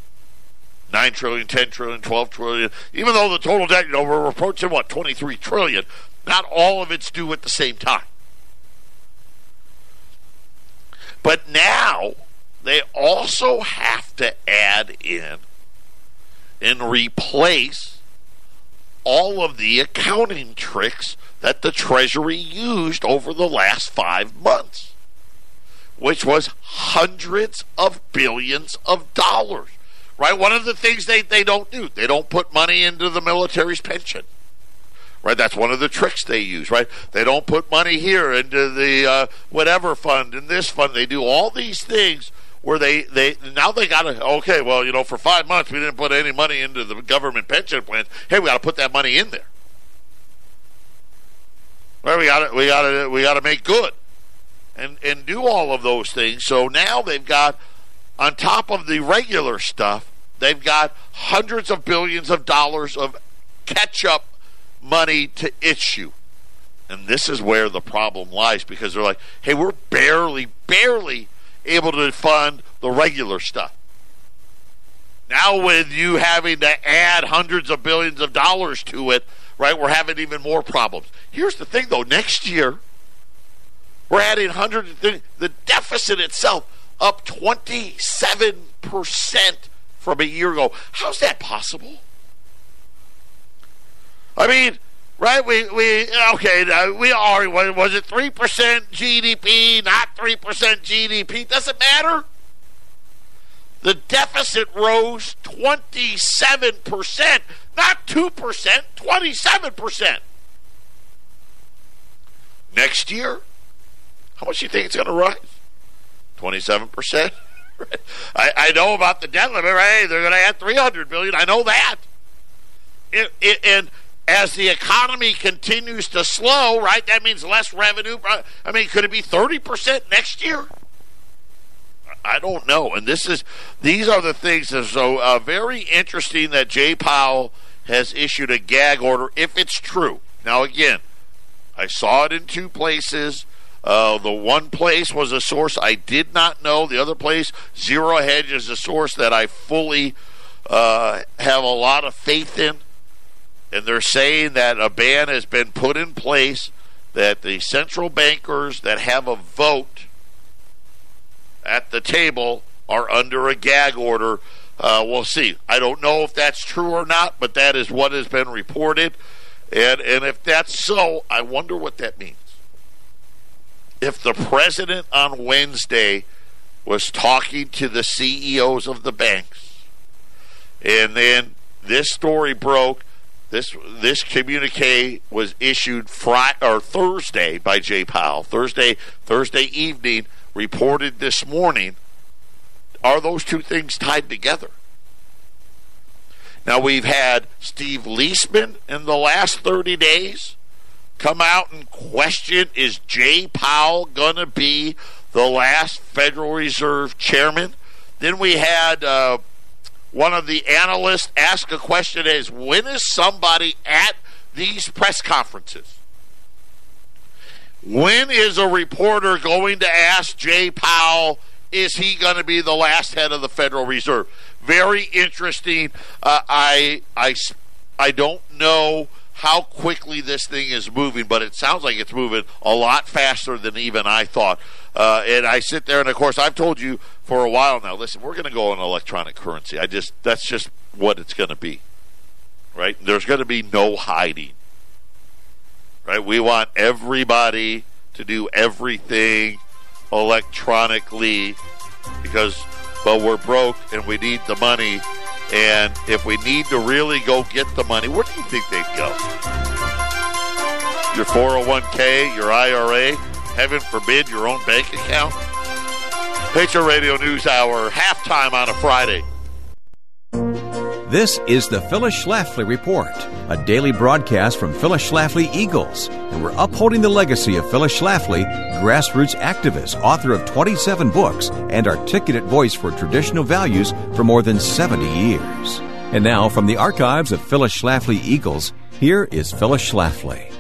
9 0.92 1.14
trillion, 1.14 1.48
10 1.48 1.70
trillion, 1.70 2.02
12 2.02 2.30
trillion. 2.30 2.72
Even 2.94 3.14
though 3.14 3.30
the 3.30 3.38
total 3.38 3.68
debt, 3.68 3.86
you 3.86 3.92
know, 3.92 4.04
we're 4.04 4.28
approaching 4.28 4.70
what, 4.70 4.90
23 4.90 5.38
trillion. 5.38 5.84
Not 6.26 6.46
all 6.52 6.82
of 6.82 6.92
it's 6.92 7.12
due 7.12 7.32
at 7.34 7.42
the 7.42 7.50
same 7.50 7.76
time. 7.76 8.04
But 11.24 11.50
now 11.50 12.14
they 12.64 12.82
also 12.94 13.62
have 13.62 14.16
to 14.18 14.36
add 14.50 14.96
in 15.02 15.40
and 16.62 16.82
replace 16.82 17.98
all 19.04 19.42
of 19.44 19.58
the 19.58 19.80
accounting 19.80 20.54
tricks 20.56 21.18
that 21.42 21.62
the 21.62 21.72
Treasury 21.72 22.36
used 22.36 23.06
over 23.06 23.34
the 23.34 23.48
last 23.48 23.90
five 23.90 24.36
months, 24.36 24.94
which 25.98 26.26
was 26.26 26.50
hundreds 26.62 27.64
of 27.78 28.02
billions 28.12 28.78
of 28.86 29.12
dollars. 29.14 29.70
Right? 30.18 30.38
One 30.38 30.52
of 30.52 30.66
the 30.66 30.76
things 30.76 31.06
they, 31.06 31.22
they 31.22 31.46
don't 31.46 31.72
do, 31.72 31.90
they 31.94 32.06
don't 32.06 32.30
put 32.30 32.54
money 32.54 32.84
into 32.84 33.10
the 33.10 33.22
military's 33.22 33.82
pension 33.82 34.24
right? 35.24 35.38
That's 35.38 35.56
one 35.56 35.72
of 35.72 35.80
the 35.80 35.90
tricks 35.90 36.24
they 36.24 36.40
use, 36.40 36.72
right? 36.72 36.88
They 37.12 37.24
don't 37.24 37.46
put 37.46 37.70
money 37.70 38.00
here 38.00 38.32
into 38.32 38.70
the 38.70 39.06
uh, 39.06 39.28
whatever 39.50 39.96
fund 39.96 40.34
and 40.34 40.48
this 40.48 40.70
fund. 40.70 40.94
They 40.94 41.06
do 41.06 41.24
all 41.24 41.50
these 41.50 41.84
things 41.84 42.32
where 42.62 42.80
they 42.80 43.04
they 43.04 43.36
now 43.56 43.72
they 43.72 43.88
got 43.88 44.04
to 44.04 44.24
okay, 44.24 44.62
well, 44.62 44.86
you 44.86 44.92
know, 44.92 45.04
for 45.04 45.18
five 45.18 45.48
months 45.48 45.72
we 45.72 45.80
didn't 45.80 45.98
put 45.98 46.12
any 46.12 46.32
money 46.32 46.62
into 46.62 46.84
the 46.84 46.96
government 47.02 47.48
pension 47.48 47.82
plans. 47.82 48.08
Hey, 48.30 48.40
we 48.40 48.48
got 48.48 48.62
to 48.62 48.66
put 48.66 48.76
that 48.78 48.92
money 48.92 49.18
in 49.18 49.30
there. 49.30 49.48
Right? 52.04 52.18
We 52.18 52.26
got 52.26 52.50
to 52.50 52.56
we 52.56 52.68
got 52.68 52.82
to 52.84 53.10
we 53.10 53.22
got 53.22 53.34
to 53.36 53.42
make 53.42 53.64
good 53.64 53.92
and 54.76 54.98
and 55.04 55.26
do 55.26 55.46
all 55.46 55.74
of 55.74 55.84
those 55.84 56.12
things. 56.12 56.46
So 56.46 56.68
now 56.68 57.02
they've 57.02 57.26
got 57.26 57.60
on 58.18 58.36
top 58.36 58.70
of 58.70 58.88
the 58.88 59.00
regular 59.00 59.60
stuff, 59.60 60.12
they've 60.40 60.62
got 60.62 60.96
hundreds 61.14 61.70
of 61.70 61.86
billions 61.86 62.30
of 62.30 62.46
dollars 62.46 62.98
of 62.98 63.16
catch 63.66 64.04
up 64.04 64.26
money 64.82 65.28
to 65.28 65.52
issue. 65.62 66.12
And 66.90 67.08
this 67.08 67.30
is 67.30 67.42
where 67.42 67.70
the 67.70 67.82
problem 67.82 68.32
lies 68.32 68.64
because 68.64 68.94
they're 68.94 69.04
like, 69.04 69.20
hey, 69.42 69.54
we're 69.54 69.74
barely, 69.90 70.48
barely 70.66 71.28
able 71.66 71.92
to 71.92 72.12
fund 72.12 72.64
the 72.82 72.90
regular 72.90 73.40
stuff. 73.40 73.76
Now, 75.30 75.64
with 75.64 75.92
you 75.92 76.16
having 76.16 76.60
to 76.62 76.88
add 76.88 77.26
hundreds 77.26 77.70
of 77.70 77.84
billions 77.84 78.20
of 78.20 78.34
dollars 78.34 78.82
to 78.84 79.12
it, 79.12 79.24
right, 79.60 79.80
we're 79.80 79.90
having 79.90 80.18
even 80.18 80.42
more 80.42 80.64
problems. 80.64 81.08
Here's 81.30 81.56
the 81.56 81.66
thing, 81.66 81.86
though 81.90 82.02
next 82.02 82.50
year, 82.50 82.80
we're 84.10 84.22
adding 84.22 84.50
hundreds 84.50 85.00
the 85.00 85.52
deficit 85.68 86.20
itself 86.20 86.66
up 87.00 87.24
27% 87.26 89.58
from 90.00 90.20
a 90.20 90.24
year 90.24 90.54
ago. 90.54 90.72
How's 90.94 91.20
that 91.20 91.40
possible? 91.40 91.98
I 94.40 94.48
mean, 94.48 94.80
right? 95.20 95.46
We 95.46 95.70
we 95.70 96.08
okay. 96.34 96.64
Uh, 96.72 96.94
we 96.94 97.12
are. 97.12 97.48
Was 97.50 97.94
it 97.94 98.06
three 98.06 98.30
percent 98.30 98.90
GDP? 98.90 99.84
Not 99.84 100.16
three 100.16 100.38
percent 100.38 100.82
GDP? 100.82 101.48
Doesn't 101.48 101.78
matter. 101.92 102.24
The 103.82 103.96
deficit 103.96 104.70
rose 104.74 105.36
twenty 105.44 106.16
seven 106.16 106.72
percent, 106.86 107.44
not 107.76 108.08
two 108.08 108.30
percent, 108.30 108.86
twenty 108.96 109.34
seven 109.34 109.74
percent. 109.74 110.22
Next 112.74 113.12
year, 113.12 113.42
how 114.38 114.46
much 114.48 114.60
do 114.60 114.66
you 114.66 114.70
think 114.70 114.86
it's 114.86 114.96
going 114.96 115.08
to 115.08 115.14
rise? 115.14 115.36
Twenty 116.38 116.62
seven 116.62 116.88
percent. 116.88 117.34
I, 118.36 118.52
I 118.56 118.72
know 118.72 118.94
about 118.94 119.20
the 119.20 119.28
debt 119.28 119.52
limit. 119.52 119.74
Right? 119.74 120.06
They're 120.08 120.22
going 120.22 120.32
to 120.32 120.48
add 120.48 120.60
three 120.60 120.76
hundred 120.76 121.10
billion. 121.10 121.36
I 121.36 121.44
know 121.44 121.62
that. 121.64 121.98
And 123.12 123.90
as 124.30 124.54
the 124.54 124.70
economy 124.70 125.34
continues 125.34 126.08
to 126.10 126.24
slow, 126.24 126.80
right? 126.80 127.06
That 127.08 127.24
means 127.24 127.44
less 127.44 127.74
revenue. 127.74 128.18
I 128.64 128.72
mean, 128.72 128.88
could 128.88 129.04
it 129.04 129.12
be 129.12 129.22
30% 129.22 130.10
next 130.12 130.46
year? 130.46 130.68
I 132.24 132.38
don't 132.38 132.68
know. 132.68 132.94
And 132.94 133.08
this 133.08 133.28
is 133.28 133.44
these 133.82 134.08
are 134.08 134.22
the 134.22 134.34
things 134.34 134.70
that 134.70 134.80
are 134.80 134.84
so 134.84 135.22
uh, 135.22 135.40
very 135.40 135.82
interesting 135.82 136.52
that 136.52 136.68
Jay 136.68 136.94
Powell 136.94 137.52
has 137.86 138.14
issued 138.14 138.52
a 138.52 138.60
gag 138.60 139.02
order 139.02 139.30
if 139.36 139.58
it's 139.58 139.80
true. 139.80 140.20
Now 140.46 140.64
again, 140.64 141.00
I 141.78 141.88
saw 141.88 142.26
it 142.26 142.34
in 142.34 142.46
two 142.46 142.70
places. 142.70 143.46
Uh, 143.84 144.18
the 144.18 144.32
one 144.32 144.70
place 144.70 145.14
was 145.14 145.32
a 145.32 145.40
source 145.40 145.78
I 145.82 145.96
did 145.96 146.34
not 146.34 146.62
know. 146.62 146.86
The 146.86 147.02
other 147.02 147.16
place, 147.16 147.52
Zero 147.76 148.18
Hedge, 148.18 148.52
is 148.52 148.70
a 148.70 148.76
source 148.76 149.16
that 149.16 149.32
I 149.32 149.48
fully 149.48 150.14
uh, 150.70 151.22
have 151.40 151.64
a 151.64 151.68
lot 151.68 152.04
of 152.04 152.14
faith 152.14 152.60
in 152.60 152.80
and 153.72 153.86
they're 153.86 154.02
saying 154.02 154.54
that 154.54 154.80
a 154.80 154.90
ban 154.90 155.28
has 155.28 155.46
been 155.46 155.72
put 155.72 155.98
in 155.98 156.14
place 156.14 156.72
that 157.14 157.42
the 157.42 157.60
central 157.60 158.10
bankers 158.10 158.82
that 158.82 159.00
have 159.00 159.28
a 159.28 159.36
vote 159.36 160.06
at 161.66 161.92
the 161.92 162.02
table 162.02 162.64
are 162.88 163.10
under 163.12 163.48
a 163.48 163.56
gag 163.56 163.98
order. 163.98 164.40
Uh, 164.80 165.04
we'll 165.06 165.26
see. 165.26 165.58
I 165.68 165.80
don't 165.80 166.02
know 166.02 166.22
if 166.22 166.34
that's 166.34 166.64
true 166.64 166.92
or 166.92 167.06
not, 167.06 167.36
but 167.40 167.54
that 167.54 167.76
is 167.76 167.92
what 167.92 168.12
has 168.12 168.28
been 168.28 168.50
reported. 168.50 169.14
And 169.72 170.02
and 170.02 170.24
if 170.24 170.42
that's 170.42 170.84
so, 170.84 171.26
I 171.30 171.42
wonder 171.42 171.76
what 171.76 171.98
that 171.98 172.18
means. 172.18 172.36
If 174.02 174.24
the 174.24 174.34
president 174.34 175.06
on 175.12 175.44
Wednesday 175.44 176.26
was 176.86 177.12
talking 177.12 177.68
to 177.70 177.88
the 177.88 178.04
CEOs 178.04 178.88
of 178.88 179.04
the 179.04 179.12
banks, 179.12 179.84
and 180.82 181.16
then 181.16 181.56
this 181.84 182.10
story 182.10 182.54
broke 182.54 183.04
This 183.50 183.76
this 183.88 184.24
communique 184.24 185.22
was 185.32 185.56
issued 185.60 186.10
Friday 186.10 186.58
or 186.62 186.80
Thursday 186.80 187.58
by 187.58 187.80
Jay 187.80 188.06
Powell. 188.06 188.44
Thursday 188.44 188.96
Thursday 189.26 189.64
evening, 189.64 190.28
reported 190.54 191.20
this 191.20 191.46
morning. 191.46 191.96
Are 193.04 193.20
those 193.22 193.44
two 193.44 193.62
things 193.62 193.98
tied 193.98 194.30
together? 194.30 194.70
Now 196.66 196.80
we've 196.80 197.06
had 197.06 197.48
Steve 197.60 198.04
Liesman 198.04 198.76
in 198.88 199.06
the 199.06 199.16
last 199.16 199.60
30 199.60 199.96
days 199.98 200.56
come 201.18 201.42
out 201.42 201.72
and 201.72 201.90
question 201.90 202.70
is 202.76 203.00
Jay 203.00 203.48
Powell 203.48 204.06
going 204.06 204.38
to 204.38 204.46
be 204.46 204.96
the 205.32 205.46
last 205.46 206.00
Federal 206.00 206.54
Reserve 206.54 207.18
chairman? 207.18 207.76
Then 208.20 208.40
we 208.40 208.58
had 208.58 209.04
uh, 209.04 209.40
one 210.12 210.34
of 210.34 210.48
the 210.48 210.68
analysts 210.68 211.32
ask 211.38 211.72
a 211.72 211.78
question 211.78 212.26
is 212.26 212.50
when 212.50 212.88
is 212.88 213.08
somebody 213.08 213.76
at 213.86 214.16
these 214.54 214.90
press 214.90 215.22
conferences? 215.22 215.96
When 217.84 218.30
is 218.30 218.58
a 218.58 218.68
reporter 218.68 219.38
going 219.38 219.80
to 219.80 219.88
ask 219.90 220.36
Jay 220.36 220.70
Powell, 220.70 221.40
is 221.72 221.96
he 221.96 222.16
going 222.16 222.36
to 222.36 222.44
be 222.44 222.62
the 222.62 222.74
last 222.74 223.16
head 223.16 223.32
of 223.32 223.42
the 223.42 223.50
Federal 223.50 223.86
Reserve? 223.86 224.28
Very 224.62 225.04
interesting. 225.14 225.92
Uh, 226.22 226.42
I, 226.50 227.04
I, 227.16 227.36
I 227.98 228.12
don't 228.12 228.42
know 228.54 229.08
how 229.34 229.62
quickly 229.62 230.20
this 230.20 230.46
thing 230.46 230.70
is 230.70 230.92
moving, 230.92 231.26
but 231.26 231.42
it 231.42 231.56
sounds 231.56 231.84
like 231.84 231.96
it's 231.96 232.12
moving 232.12 232.44
a 232.62 232.76
lot 232.76 233.08
faster 233.08 233.58
than 233.58 233.78
even 233.78 234.06
I 234.06 234.26
thought. 234.26 234.60
Uh, 234.94 235.24
and 235.26 235.46
I 235.46 235.62
sit 235.62 235.86
there, 235.86 236.02
and 236.02 236.10
of 236.10 236.16
course, 236.16 236.38
I've 236.38 236.56
told 236.56 236.82
you 236.82 237.00
for 237.30 237.46
a 237.46 237.50
while 237.50 237.80
now. 237.80 237.96
Listen, 237.96 238.24
we're 238.24 238.34
going 238.34 238.46
to 238.46 238.50
go 238.50 238.72
on 238.72 238.80
electronic 238.80 239.36
currency. 239.36 239.78
I 239.78 239.86
just 239.86 240.14
that's 240.24 240.44
just 240.44 240.72
what 240.98 241.20
it's 241.20 241.36
going 241.36 241.50
to 241.50 241.56
be, 241.56 241.80
right? 242.76 242.98
There's 243.00 243.24
going 243.24 243.38
to 243.38 243.46
be 243.46 243.62
no 243.62 243.96
hiding, 243.96 244.54
right? 246.08 246.26
We 246.26 246.40
want 246.40 246.70
everybody 246.76 247.84
to 248.16 248.26
do 248.26 248.50
everything 248.52 249.60
electronically 250.12 251.54
because, 252.24 252.60
but 253.06 253.22
we're 253.22 253.38
broke 253.38 253.78
and 253.94 254.08
we 254.08 254.18
need 254.18 254.42
the 254.48 254.56
money. 254.56 255.00
And 255.54 255.94
if 256.08 256.26
we 256.26 256.38
need 256.38 256.66
to 256.68 256.80
really 256.80 257.20
go 257.20 257.44
get 257.54 257.68
the 257.76 257.84
money, 257.84 258.08
where 258.08 258.24
do 258.24 258.32
you 258.38 258.44
think 258.48 258.68
they'd 258.70 258.82
go? 258.98 259.10
Your 261.16 261.26
401k, 261.26 262.36
your 262.36 262.52
IRA, 262.52 263.16
heaven 263.54 263.82
forbid, 263.82 264.30
your 264.30 264.48
own 264.48 264.60
bank 264.66 264.92
account? 264.94 265.36
Patriot 266.54 266.84
Radio 266.84 267.16
News 267.18 267.46
Hour, 267.46 267.92
halftime 267.92 268.54
on 268.54 268.70
a 268.70 268.74
Friday. 268.74 269.24
This 271.12 271.40
is 271.48 271.68
the 271.68 271.80
Phyllis 271.80 272.26
Schlafly 272.26 272.68
Report, 272.68 273.12
a 273.50 273.64
daily 273.68 273.92
broadcast 273.92 274.58
from 274.58 274.74
Phyllis 274.74 275.12
Schlafly 275.12 275.54
Eagles, 275.56 276.10
and 276.10 276.44
we're 276.44 276.56
upholding 276.58 277.02
the 277.02 277.10
legacy 277.10 277.56
of 277.56 277.70
Phyllis 277.70 278.00
Schlafly, 278.00 278.46
grassroots 278.82 279.36
activist, 279.40 280.02
author 280.02 280.34
of 280.34 280.44
27 280.46 281.12
books, 281.12 281.52
and 281.70 281.88
articulate 281.88 282.46
voice 282.46 282.74
for 282.74 282.90
traditional 282.92 283.44
values 283.44 283.94
for 284.16 284.24
more 284.24 284.42
than 284.42 284.60
70 284.60 285.06
years. 285.06 285.80
And 286.12 286.24
now, 286.24 286.50
from 286.50 286.66
the 286.66 286.78
archives 286.78 287.32
of 287.32 287.44
Phyllis 287.44 287.80
Schlafly 287.80 288.20
Eagles, 288.24 288.74
here 289.00 289.28
is 289.32 289.52
Phyllis 289.52 289.88
Schlafly. 289.88 290.52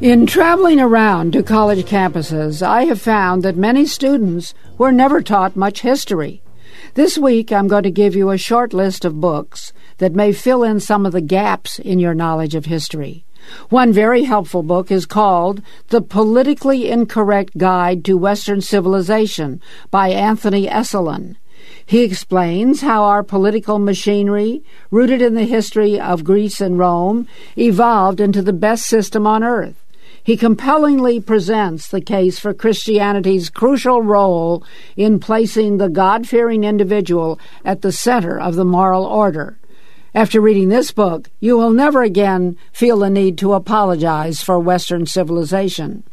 In 0.00 0.26
traveling 0.26 0.80
around 0.80 1.32
to 1.32 1.42
college 1.42 1.84
campuses, 1.84 2.66
I 2.66 2.84
have 2.84 3.00
found 3.00 3.44
that 3.44 3.56
many 3.56 3.86
students 3.86 4.52
were 4.76 4.90
never 4.90 5.22
taught 5.22 5.54
much 5.54 5.82
history. 5.82 6.42
This 6.94 7.16
week, 7.16 7.52
I'm 7.52 7.68
going 7.68 7.84
to 7.84 7.92
give 7.92 8.16
you 8.16 8.30
a 8.30 8.36
short 8.36 8.74
list 8.74 9.04
of 9.04 9.20
books 9.20 9.72
that 9.98 10.12
may 10.12 10.32
fill 10.32 10.64
in 10.64 10.80
some 10.80 11.06
of 11.06 11.12
the 11.12 11.20
gaps 11.20 11.78
in 11.78 12.00
your 12.00 12.12
knowledge 12.12 12.56
of 12.56 12.64
history. 12.64 13.24
One 13.68 13.92
very 13.92 14.24
helpful 14.24 14.64
book 14.64 14.90
is 14.90 15.06
called 15.06 15.62
The 15.88 16.02
Politically 16.02 16.90
Incorrect 16.90 17.56
Guide 17.56 18.04
to 18.06 18.18
Western 18.18 18.60
Civilization 18.60 19.60
by 19.92 20.08
Anthony 20.08 20.66
Esolen. 20.66 21.36
He 21.86 22.02
explains 22.02 22.80
how 22.80 23.04
our 23.04 23.22
political 23.22 23.78
machinery, 23.78 24.64
rooted 24.90 25.22
in 25.22 25.34
the 25.34 25.44
history 25.44 26.00
of 26.00 26.24
Greece 26.24 26.60
and 26.60 26.78
Rome, 26.78 27.28
evolved 27.56 28.20
into 28.20 28.42
the 28.42 28.52
best 28.52 28.86
system 28.86 29.26
on 29.26 29.44
earth. 29.44 29.83
He 30.24 30.38
compellingly 30.38 31.20
presents 31.20 31.86
the 31.86 32.00
case 32.00 32.38
for 32.38 32.54
Christianity's 32.54 33.50
crucial 33.50 34.00
role 34.00 34.64
in 34.96 35.20
placing 35.20 35.76
the 35.76 35.90
God 35.90 36.26
fearing 36.26 36.64
individual 36.64 37.38
at 37.62 37.82
the 37.82 37.92
center 37.92 38.40
of 38.40 38.54
the 38.54 38.64
moral 38.64 39.04
order. 39.04 39.58
After 40.14 40.40
reading 40.40 40.70
this 40.70 40.92
book, 40.92 41.28
you 41.40 41.58
will 41.58 41.72
never 41.72 42.02
again 42.02 42.56
feel 42.72 43.00
the 43.00 43.10
need 43.10 43.36
to 43.38 43.52
apologize 43.52 44.42
for 44.42 44.58
Western 44.58 45.04
civilization. 45.04 46.04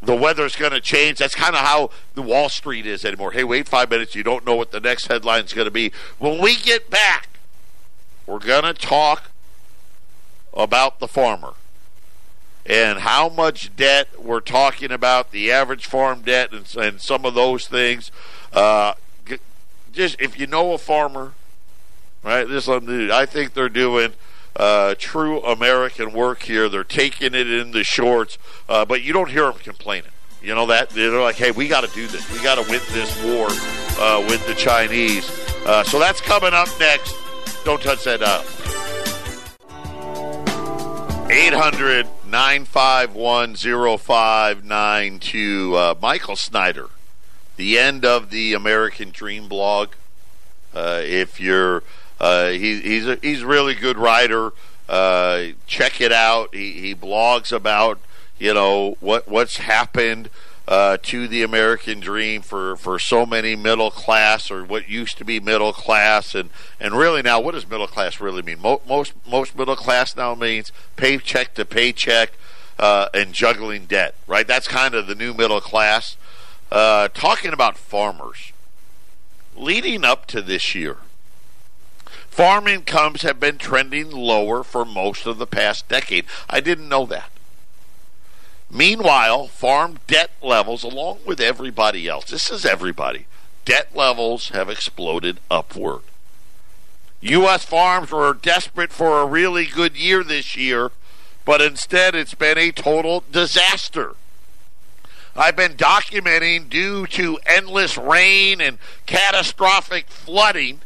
the 0.02 0.14
weather's 0.14 0.56
going 0.56 0.72
to 0.72 0.80
change. 0.80 1.18
That's 1.18 1.34
kind 1.34 1.54
of 1.54 1.62
how 1.62 1.90
the 2.14 2.22
Wall 2.22 2.48
Street 2.48 2.86
is 2.86 3.04
anymore. 3.04 3.32
Hey, 3.32 3.44
wait 3.44 3.68
five 3.68 3.90
minutes. 3.90 4.14
You 4.14 4.22
don't 4.22 4.46
know 4.46 4.54
what 4.54 4.70
the 4.70 4.80
next 4.80 5.06
headline 5.06 5.44
is 5.44 5.52
going 5.52 5.66
to 5.66 5.70
be. 5.70 5.92
When 6.18 6.40
we 6.40 6.56
get 6.56 6.90
back, 6.90 7.28
we're 8.26 8.38
going 8.38 8.64
to 8.64 8.74
talk 8.74 9.30
about 10.52 11.00
the 11.00 11.08
farmer 11.08 11.54
and 12.64 13.00
how 13.00 13.28
much 13.28 13.74
debt 13.76 14.08
we're 14.20 14.40
talking 14.40 14.90
about, 14.90 15.30
the 15.30 15.52
average 15.52 15.86
farm 15.86 16.22
debt, 16.22 16.52
and, 16.52 16.74
and 16.76 17.00
some 17.00 17.24
of 17.24 17.34
those 17.34 17.68
things. 17.68 18.10
Uh, 18.52 18.94
just 19.92 20.20
if 20.20 20.38
you 20.38 20.46
know 20.46 20.72
a 20.72 20.78
farmer, 20.78 21.32
right? 22.22 22.44
This 22.44 22.68
I 22.68 23.26
think 23.26 23.54
they're 23.54 23.68
doing 23.68 24.12
uh, 24.56 24.94
true 24.98 25.40
American 25.42 26.12
work 26.12 26.42
here. 26.42 26.68
They're 26.68 26.84
taking 26.84 27.34
it 27.34 27.50
in 27.50 27.72
the 27.72 27.84
shorts, 27.84 28.38
uh, 28.68 28.84
but 28.84 29.02
you 29.02 29.12
don't 29.12 29.30
hear 29.30 29.44
them 29.44 29.60
complaining. 29.62 30.10
You 30.42 30.54
know 30.54 30.66
that 30.66 30.90
they're 30.90 31.20
like, 31.20 31.36
"Hey, 31.36 31.50
we 31.50 31.68
got 31.68 31.84
to 31.84 31.94
do 31.94 32.06
this. 32.06 32.30
We 32.32 32.42
got 32.42 32.56
to 32.56 32.62
win 32.70 32.80
this 32.92 33.24
war 33.24 33.48
uh, 34.02 34.24
with 34.28 34.46
the 34.46 34.54
Chinese." 34.54 35.28
Uh, 35.66 35.82
so 35.84 35.98
that's 35.98 36.20
coming 36.20 36.52
up 36.52 36.68
next. 36.78 37.14
Don't 37.64 37.82
touch 37.82 38.04
that 38.04 38.22
up. 38.22 38.44
800 41.28 42.06
951 42.26 43.56
0592. 43.98 45.74
Uh, 45.76 45.94
Michael 46.00 46.36
Snyder, 46.36 46.88
the 47.56 47.78
end 47.78 48.04
of 48.04 48.30
the 48.30 48.54
American 48.54 49.10
Dream 49.10 49.48
blog. 49.48 49.88
Uh, 50.72 51.00
if 51.02 51.40
you're 51.40 51.82
uh, 52.20 52.48
he, 52.48 52.80
he's 52.80 53.06
a, 53.06 53.18
he's 53.22 53.42
a 53.42 53.46
really 53.46 53.74
good 53.74 53.96
writer. 53.96 54.52
Uh, 54.88 55.48
check 55.66 56.00
it 56.00 56.12
out. 56.12 56.54
He, 56.54 56.72
he 56.72 56.94
blogs 56.94 57.52
about 57.52 58.00
you 58.38 58.54
know 58.54 58.96
what 59.00 59.28
what's 59.28 59.56
happened 59.56 60.30
uh, 60.68 60.96
to 61.02 61.28
the 61.28 61.42
American 61.42 62.00
dream 62.00 62.42
for, 62.42 62.76
for 62.76 62.98
so 62.98 63.24
many 63.24 63.54
middle 63.54 63.90
class 63.90 64.50
or 64.50 64.64
what 64.64 64.88
used 64.88 65.16
to 65.18 65.24
be 65.24 65.38
middle 65.38 65.72
class 65.72 66.34
and, 66.34 66.50
and 66.80 66.94
really 66.96 67.22
now 67.22 67.40
what 67.40 67.54
does 67.54 67.68
middle 67.68 67.86
class 67.86 68.20
really 68.20 68.42
mean? 68.42 68.60
Mo- 68.60 68.82
most 68.86 69.12
most 69.26 69.56
middle 69.56 69.76
class 69.76 70.16
now 70.16 70.34
means 70.34 70.72
paycheck 70.96 71.54
to 71.54 71.64
paycheck 71.64 72.32
uh, 72.78 73.08
and 73.14 73.32
juggling 73.32 73.86
debt, 73.86 74.14
right? 74.26 74.46
That's 74.46 74.68
kind 74.68 74.94
of 74.94 75.06
the 75.06 75.14
new 75.14 75.32
middle 75.32 75.60
class. 75.60 76.16
Uh, 76.70 77.08
talking 77.14 77.52
about 77.52 77.78
farmers 77.78 78.52
leading 79.54 80.04
up 80.04 80.26
to 80.26 80.42
this 80.42 80.74
year 80.74 80.98
Farm 82.36 82.68
incomes 82.68 83.22
have 83.22 83.40
been 83.40 83.56
trending 83.56 84.10
lower 84.10 84.62
for 84.62 84.84
most 84.84 85.24
of 85.24 85.38
the 85.38 85.46
past 85.46 85.88
decade. 85.88 86.26
I 86.50 86.60
didn't 86.60 86.90
know 86.90 87.06
that. 87.06 87.30
Meanwhile, 88.70 89.46
farm 89.46 90.00
debt 90.06 90.32
levels, 90.42 90.82
along 90.82 91.20
with 91.24 91.40
everybody 91.40 92.06
else, 92.06 92.26
this 92.26 92.50
is 92.50 92.66
everybody, 92.66 93.24
debt 93.64 93.96
levels 93.96 94.50
have 94.50 94.68
exploded 94.68 95.40
upward. 95.50 96.02
U.S. 97.22 97.64
farms 97.64 98.10
were 98.10 98.34
desperate 98.34 98.92
for 98.92 99.22
a 99.22 99.26
really 99.26 99.64
good 99.64 99.96
year 99.96 100.22
this 100.22 100.54
year, 100.54 100.90
but 101.46 101.62
instead 101.62 102.14
it's 102.14 102.34
been 102.34 102.58
a 102.58 102.70
total 102.70 103.24
disaster. 103.32 104.14
I've 105.34 105.56
been 105.56 105.72
documenting 105.72 106.68
due 106.68 107.06
to 107.06 107.38
endless 107.46 107.96
rain 107.96 108.60
and 108.60 108.76
catastrophic 109.06 110.08
flooding 110.08 110.82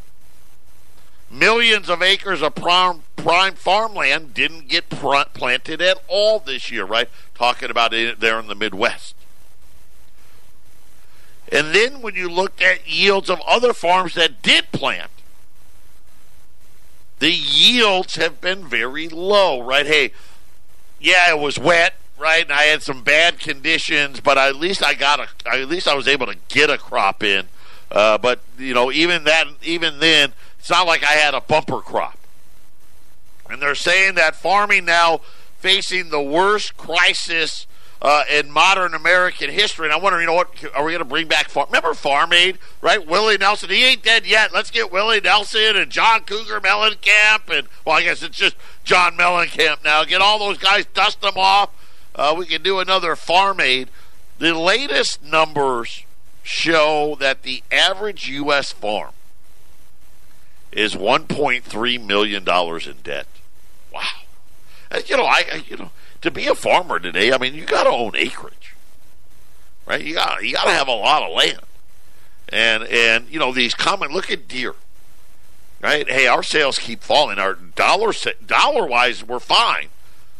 Millions 1.30 1.88
of 1.88 2.02
acres 2.02 2.42
of 2.42 2.56
prime, 2.56 3.02
prime 3.14 3.54
farmland 3.54 4.34
didn't 4.34 4.68
get 4.68 4.88
pr- 4.88 5.28
planted 5.32 5.80
at 5.80 6.02
all 6.08 6.40
this 6.40 6.70
year, 6.70 6.84
right? 6.84 7.08
Talking 7.34 7.70
about 7.70 7.94
it 7.94 8.18
there 8.18 8.38
in 8.40 8.48
the 8.48 8.54
Midwest. 8.54 9.14
And 11.52 11.74
then 11.74 12.00
when 12.00 12.14
you 12.14 12.28
looked 12.28 12.60
at 12.60 12.88
yields 12.88 13.30
of 13.30 13.40
other 13.46 13.72
farms 13.72 14.14
that 14.14 14.42
did 14.42 14.72
plant, 14.72 15.10
the 17.18 17.30
yields 17.30 18.16
have 18.16 18.40
been 18.40 18.66
very 18.66 19.08
low, 19.08 19.60
right? 19.60 19.86
Hey, 19.86 20.12
yeah, 21.00 21.30
it 21.30 21.38
was 21.38 21.58
wet, 21.58 21.94
right? 22.18 22.42
And 22.42 22.52
I 22.52 22.62
had 22.62 22.82
some 22.82 23.02
bad 23.02 23.38
conditions, 23.38 24.20
but 24.20 24.38
at 24.38 24.56
least 24.56 24.82
I 24.82 24.94
got 24.94 25.20
a, 25.20 25.28
at 25.48 25.68
least 25.68 25.86
I 25.86 25.94
was 25.94 26.08
able 26.08 26.26
to 26.26 26.36
get 26.48 26.70
a 26.70 26.78
crop 26.78 27.22
in. 27.22 27.48
Uh, 27.90 28.18
but 28.18 28.40
you 28.58 28.72
know, 28.72 28.92
even 28.92 29.24
that, 29.24 29.46
even 29.62 29.98
then, 29.98 30.32
it's 30.60 30.68
not 30.70 30.86
like 30.86 31.02
I 31.02 31.14
had 31.14 31.32
a 31.32 31.40
bumper 31.40 31.80
crop. 31.80 32.18
And 33.48 33.60
they're 33.60 33.74
saying 33.74 34.14
that 34.14 34.36
farming 34.36 34.84
now 34.84 35.22
facing 35.58 36.10
the 36.10 36.20
worst 36.20 36.76
crisis 36.76 37.66
uh, 38.02 38.24
in 38.30 38.50
modern 38.50 38.94
American 38.94 39.48
history. 39.48 39.86
And 39.86 39.92
I 39.92 39.96
wonder, 39.96 40.20
you 40.20 40.26
know 40.26 40.34
what? 40.34 40.52
Are 40.74 40.84
we 40.84 40.92
going 40.92 41.00
to 41.00 41.04
bring 41.06 41.28
back 41.28 41.48
farm? 41.48 41.66
Remember 41.68 41.94
Farm 41.94 42.34
Aid, 42.34 42.58
right? 42.82 43.04
Willie 43.04 43.38
Nelson. 43.38 43.70
He 43.70 43.84
ain't 43.84 44.02
dead 44.02 44.26
yet. 44.26 44.52
Let's 44.52 44.70
get 44.70 44.92
Willie 44.92 45.20
Nelson 45.20 45.76
and 45.76 45.90
John 45.90 46.20
Cougar 46.24 46.60
Mellencamp, 46.60 47.48
and 47.50 47.66
well, 47.84 47.96
I 47.96 48.02
guess 48.02 48.22
it's 48.22 48.36
just 48.36 48.56
John 48.84 49.16
Mellencamp 49.16 49.82
now. 49.82 50.04
Get 50.04 50.20
all 50.20 50.38
those 50.38 50.58
guys, 50.58 50.84
dust 50.92 51.22
them 51.22 51.34
off. 51.36 51.70
Uh, 52.14 52.34
we 52.36 52.44
can 52.44 52.62
do 52.62 52.80
another 52.80 53.16
Farm 53.16 53.60
Aid. 53.60 53.88
The 54.38 54.54
latest 54.54 55.24
numbers 55.24 56.04
show 56.42 57.16
that 57.20 57.42
the 57.42 57.62
average 57.72 58.28
U.S. 58.28 58.72
farm 58.72 59.12
is 60.72 60.94
1.3 60.94 62.06
million 62.06 62.44
dollars 62.44 62.86
in 62.86 62.96
debt. 63.02 63.26
Wow. 63.92 64.02
You 65.06 65.16
know, 65.16 65.24
I 65.24 65.62
you 65.68 65.76
know 65.76 65.90
to 66.22 66.30
be 66.30 66.46
a 66.46 66.54
farmer 66.54 66.98
today, 66.98 67.32
I 67.32 67.38
mean, 67.38 67.54
you 67.54 67.64
got 67.64 67.84
to 67.84 67.90
own 67.90 68.12
acreage, 68.14 68.74
right? 69.86 70.02
You 70.02 70.14
got 70.14 70.44
you 70.44 70.54
got 70.54 70.64
to 70.64 70.70
have 70.70 70.88
a 70.88 70.92
lot 70.92 71.22
of 71.22 71.34
land, 71.34 71.60
and 72.48 72.84
and 72.84 73.28
you 73.28 73.38
know 73.38 73.52
these 73.52 73.74
common 73.74 74.12
look 74.12 74.30
at 74.30 74.48
Deere, 74.48 74.74
right? 75.80 76.08
Hey, 76.08 76.26
our 76.26 76.42
sales 76.42 76.78
keep 76.78 77.02
falling. 77.02 77.38
Our 77.38 77.54
dollar 77.54 78.12
dollar 78.46 78.86
wise, 78.86 79.24
we're 79.24 79.40
fine. 79.40 79.88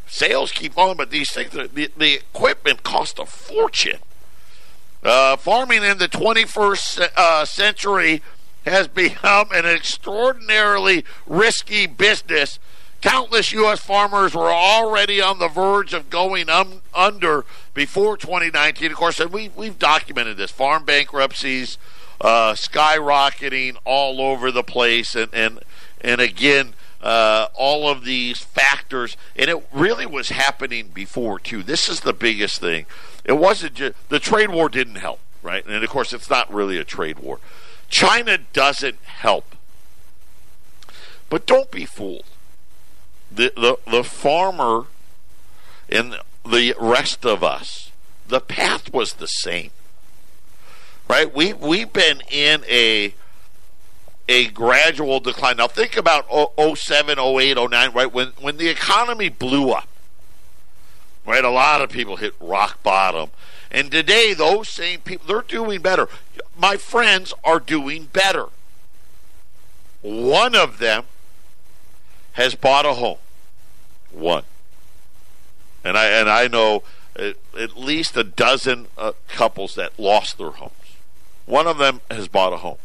Sales 0.07 0.51
keep 0.51 0.75
falling, 0.75 0.97
but 0.97 1.11
these 1.11 1.31
things, 1.31 1.53
the, 1.53 1.91
the 1.97 2.15
equipment 2.15 2.83
cost 2.83 3.19
a 3.21 3.25
fortune. 3.25 4.01
Uh, 5.03 5.37
farming 5.37 5.83
in 5.83 5.97
the 5.99 6.09
21st 6.09 7.09
uh, 7.17 7.45
century 7.45 8.21
has 8.65 8.89
become 8.89 9.49
an 9.53 9.67
extraordinarily 9.67 11.05
risky 11.27 11.87
business. 11.87 12.59
Countless 13.01 13.53
U.S. 13.53 13.81
farmers 13.81 14.35
were 14.35 14.53
already 14.53 15.23
on 15.23 15.39
the 15.39 15.49
verge 15.49 15.95
of 15.95 16.11
going 16.11 16.51
um, 16.51 16.83
under 16.95 17.47
before 17.73 18.17
2019. 18.17 18.91
Of 18.91 18.97
course, 18.97 19.21
and 19.21 19.33
we, 19.33 19.49
we've 19.57 19.79
documented 19.79 20.37
this 20.37 20.51
farm 20.51 20.85
bankruptcies 20.85 21.79
uh, 22.21 22.53
skyrocketing 22.53 23.77
all 23.85 24.21
over 24.21 24.51
the 24.51 24.63
place. 24.63 25.15
And, 25.15 25.33
and, 25.33 25.61
and 26.03 26.21
again, 26.21 26.75
uh, 27.03 27.47
all 27.55 27.89
of 27.89 28.05
these 28.05 28.39
factors, 28.39 29.17
and 29.35 29.49
it 29.49 29.67
really 29.73 30.07
was 30.07 30.29
happening 30.29 30.89
before 30.93 31.39
too. 31.39 31.63
This 31.63 31.89
is 31.89 32.01
the 32.01 32.13
biggest 32.13 32.61
thing. 32.61 32.87
It 33.25 33.39
wasn't 33.39 33.75
just 33.75 34.09
the 34.11 34.19
trade 34.19 34.51
war 34.51 34.69
didn't 34.69 34.97
help, 34.97 35.21
right? 35.43 35.65
And 35.65 35.83
of 35.83 35.91
course, 35.91 36.13
it's 36.13 36.29
not 36.29 36.53
really 36.53 36.77
a 36.77 36.85
trade 36.85 37.19
war. 37.19 37.39
China 37.91 38.39
doesn't 38.53 39.03
help, 39.05 39.57
but 41.29 41.47
don't 41.47 41.71
be 41.71 41.85
fooled. 41.85 42.25
The 43.31 43.53
the 43.57 43.79
the 43.91 44.05
farmer 44.05 44.87
and 45.89 46.17
the 46.47 46.75
rest 46.81 47.27
of 47.27 47.45
us, 47.45 47.91
the 48.27 48.41
path 48.41 48.93
was 48.93 49.15
the 49.15 49.27
same, 49.27 49.71
right? 51.09 51.33
We 51.35 51.53
we've 51.53 51.93
been 51.93 52.23
in 52.31 52.65
a 52.69 53.15
a 54.29 54.47
gradual 54.49 55.19
decline. 55.19 55.57
Now 55.57 55.67
think 55.67 55.97
about 55.97 56.27
07, 56.77 57.19
08, 57.19 57.57
09, 57.57 57.93
right? 57.93 58.13
When 58.13 58.29
when 58.41 58.57
the 58.57 58.69
economy 58.69 59.29
blew 59.29 59.71
up, 59.73 59.89
right? 61.27 61.45
A 61.45 61.51
lot 61.51 61.81
of 61.81 61.91
people 61.91 62.17
hit 62.17 62.35
rock 62.41 62.83
bottom. 62.85 63.31
And 63.71 63.91
today 63.91 64.35
those 64.35 64.69
same 64.69 65.01
people 65.01 65.27
they're 65.27 65.43
doing 65.43 65.81
better. 65.81 66.09
My 66.59 66.77
friends 66.77 67.33
are 67.45 67.61
doing 67.61 68.09
better. 68.13 68.47
One 70.03 70.55
of 70.55 70.79
them 70.79 71.05
has 72.33 72.55
bought 72.55 72.87
a 72.87 72.95
home. 72.95 73.19
One. 74.11 74.45
And 75.85 75.97
I 75.97 76.07
and 76.07 76.29
I 76.29 76.49
know 76.49 76.83
at, 77.17 77.37
at 77.59 77.77
least 77.77 78.17
a 78.17 78.25
dozen 78.25 78.87
uh, 78.99 79.13
couples 79.29 79.75
that 79.77 79.99
lost 79.99 80.39
their 80.39 80.51
homes. 80.51 80.73
One 81.47 81.67
of 81.67 81.79
them 81.79 82.01
has 82.11 82.29
bought 82.29 82.53
a 82.53 82.59
home. 82.59 82.79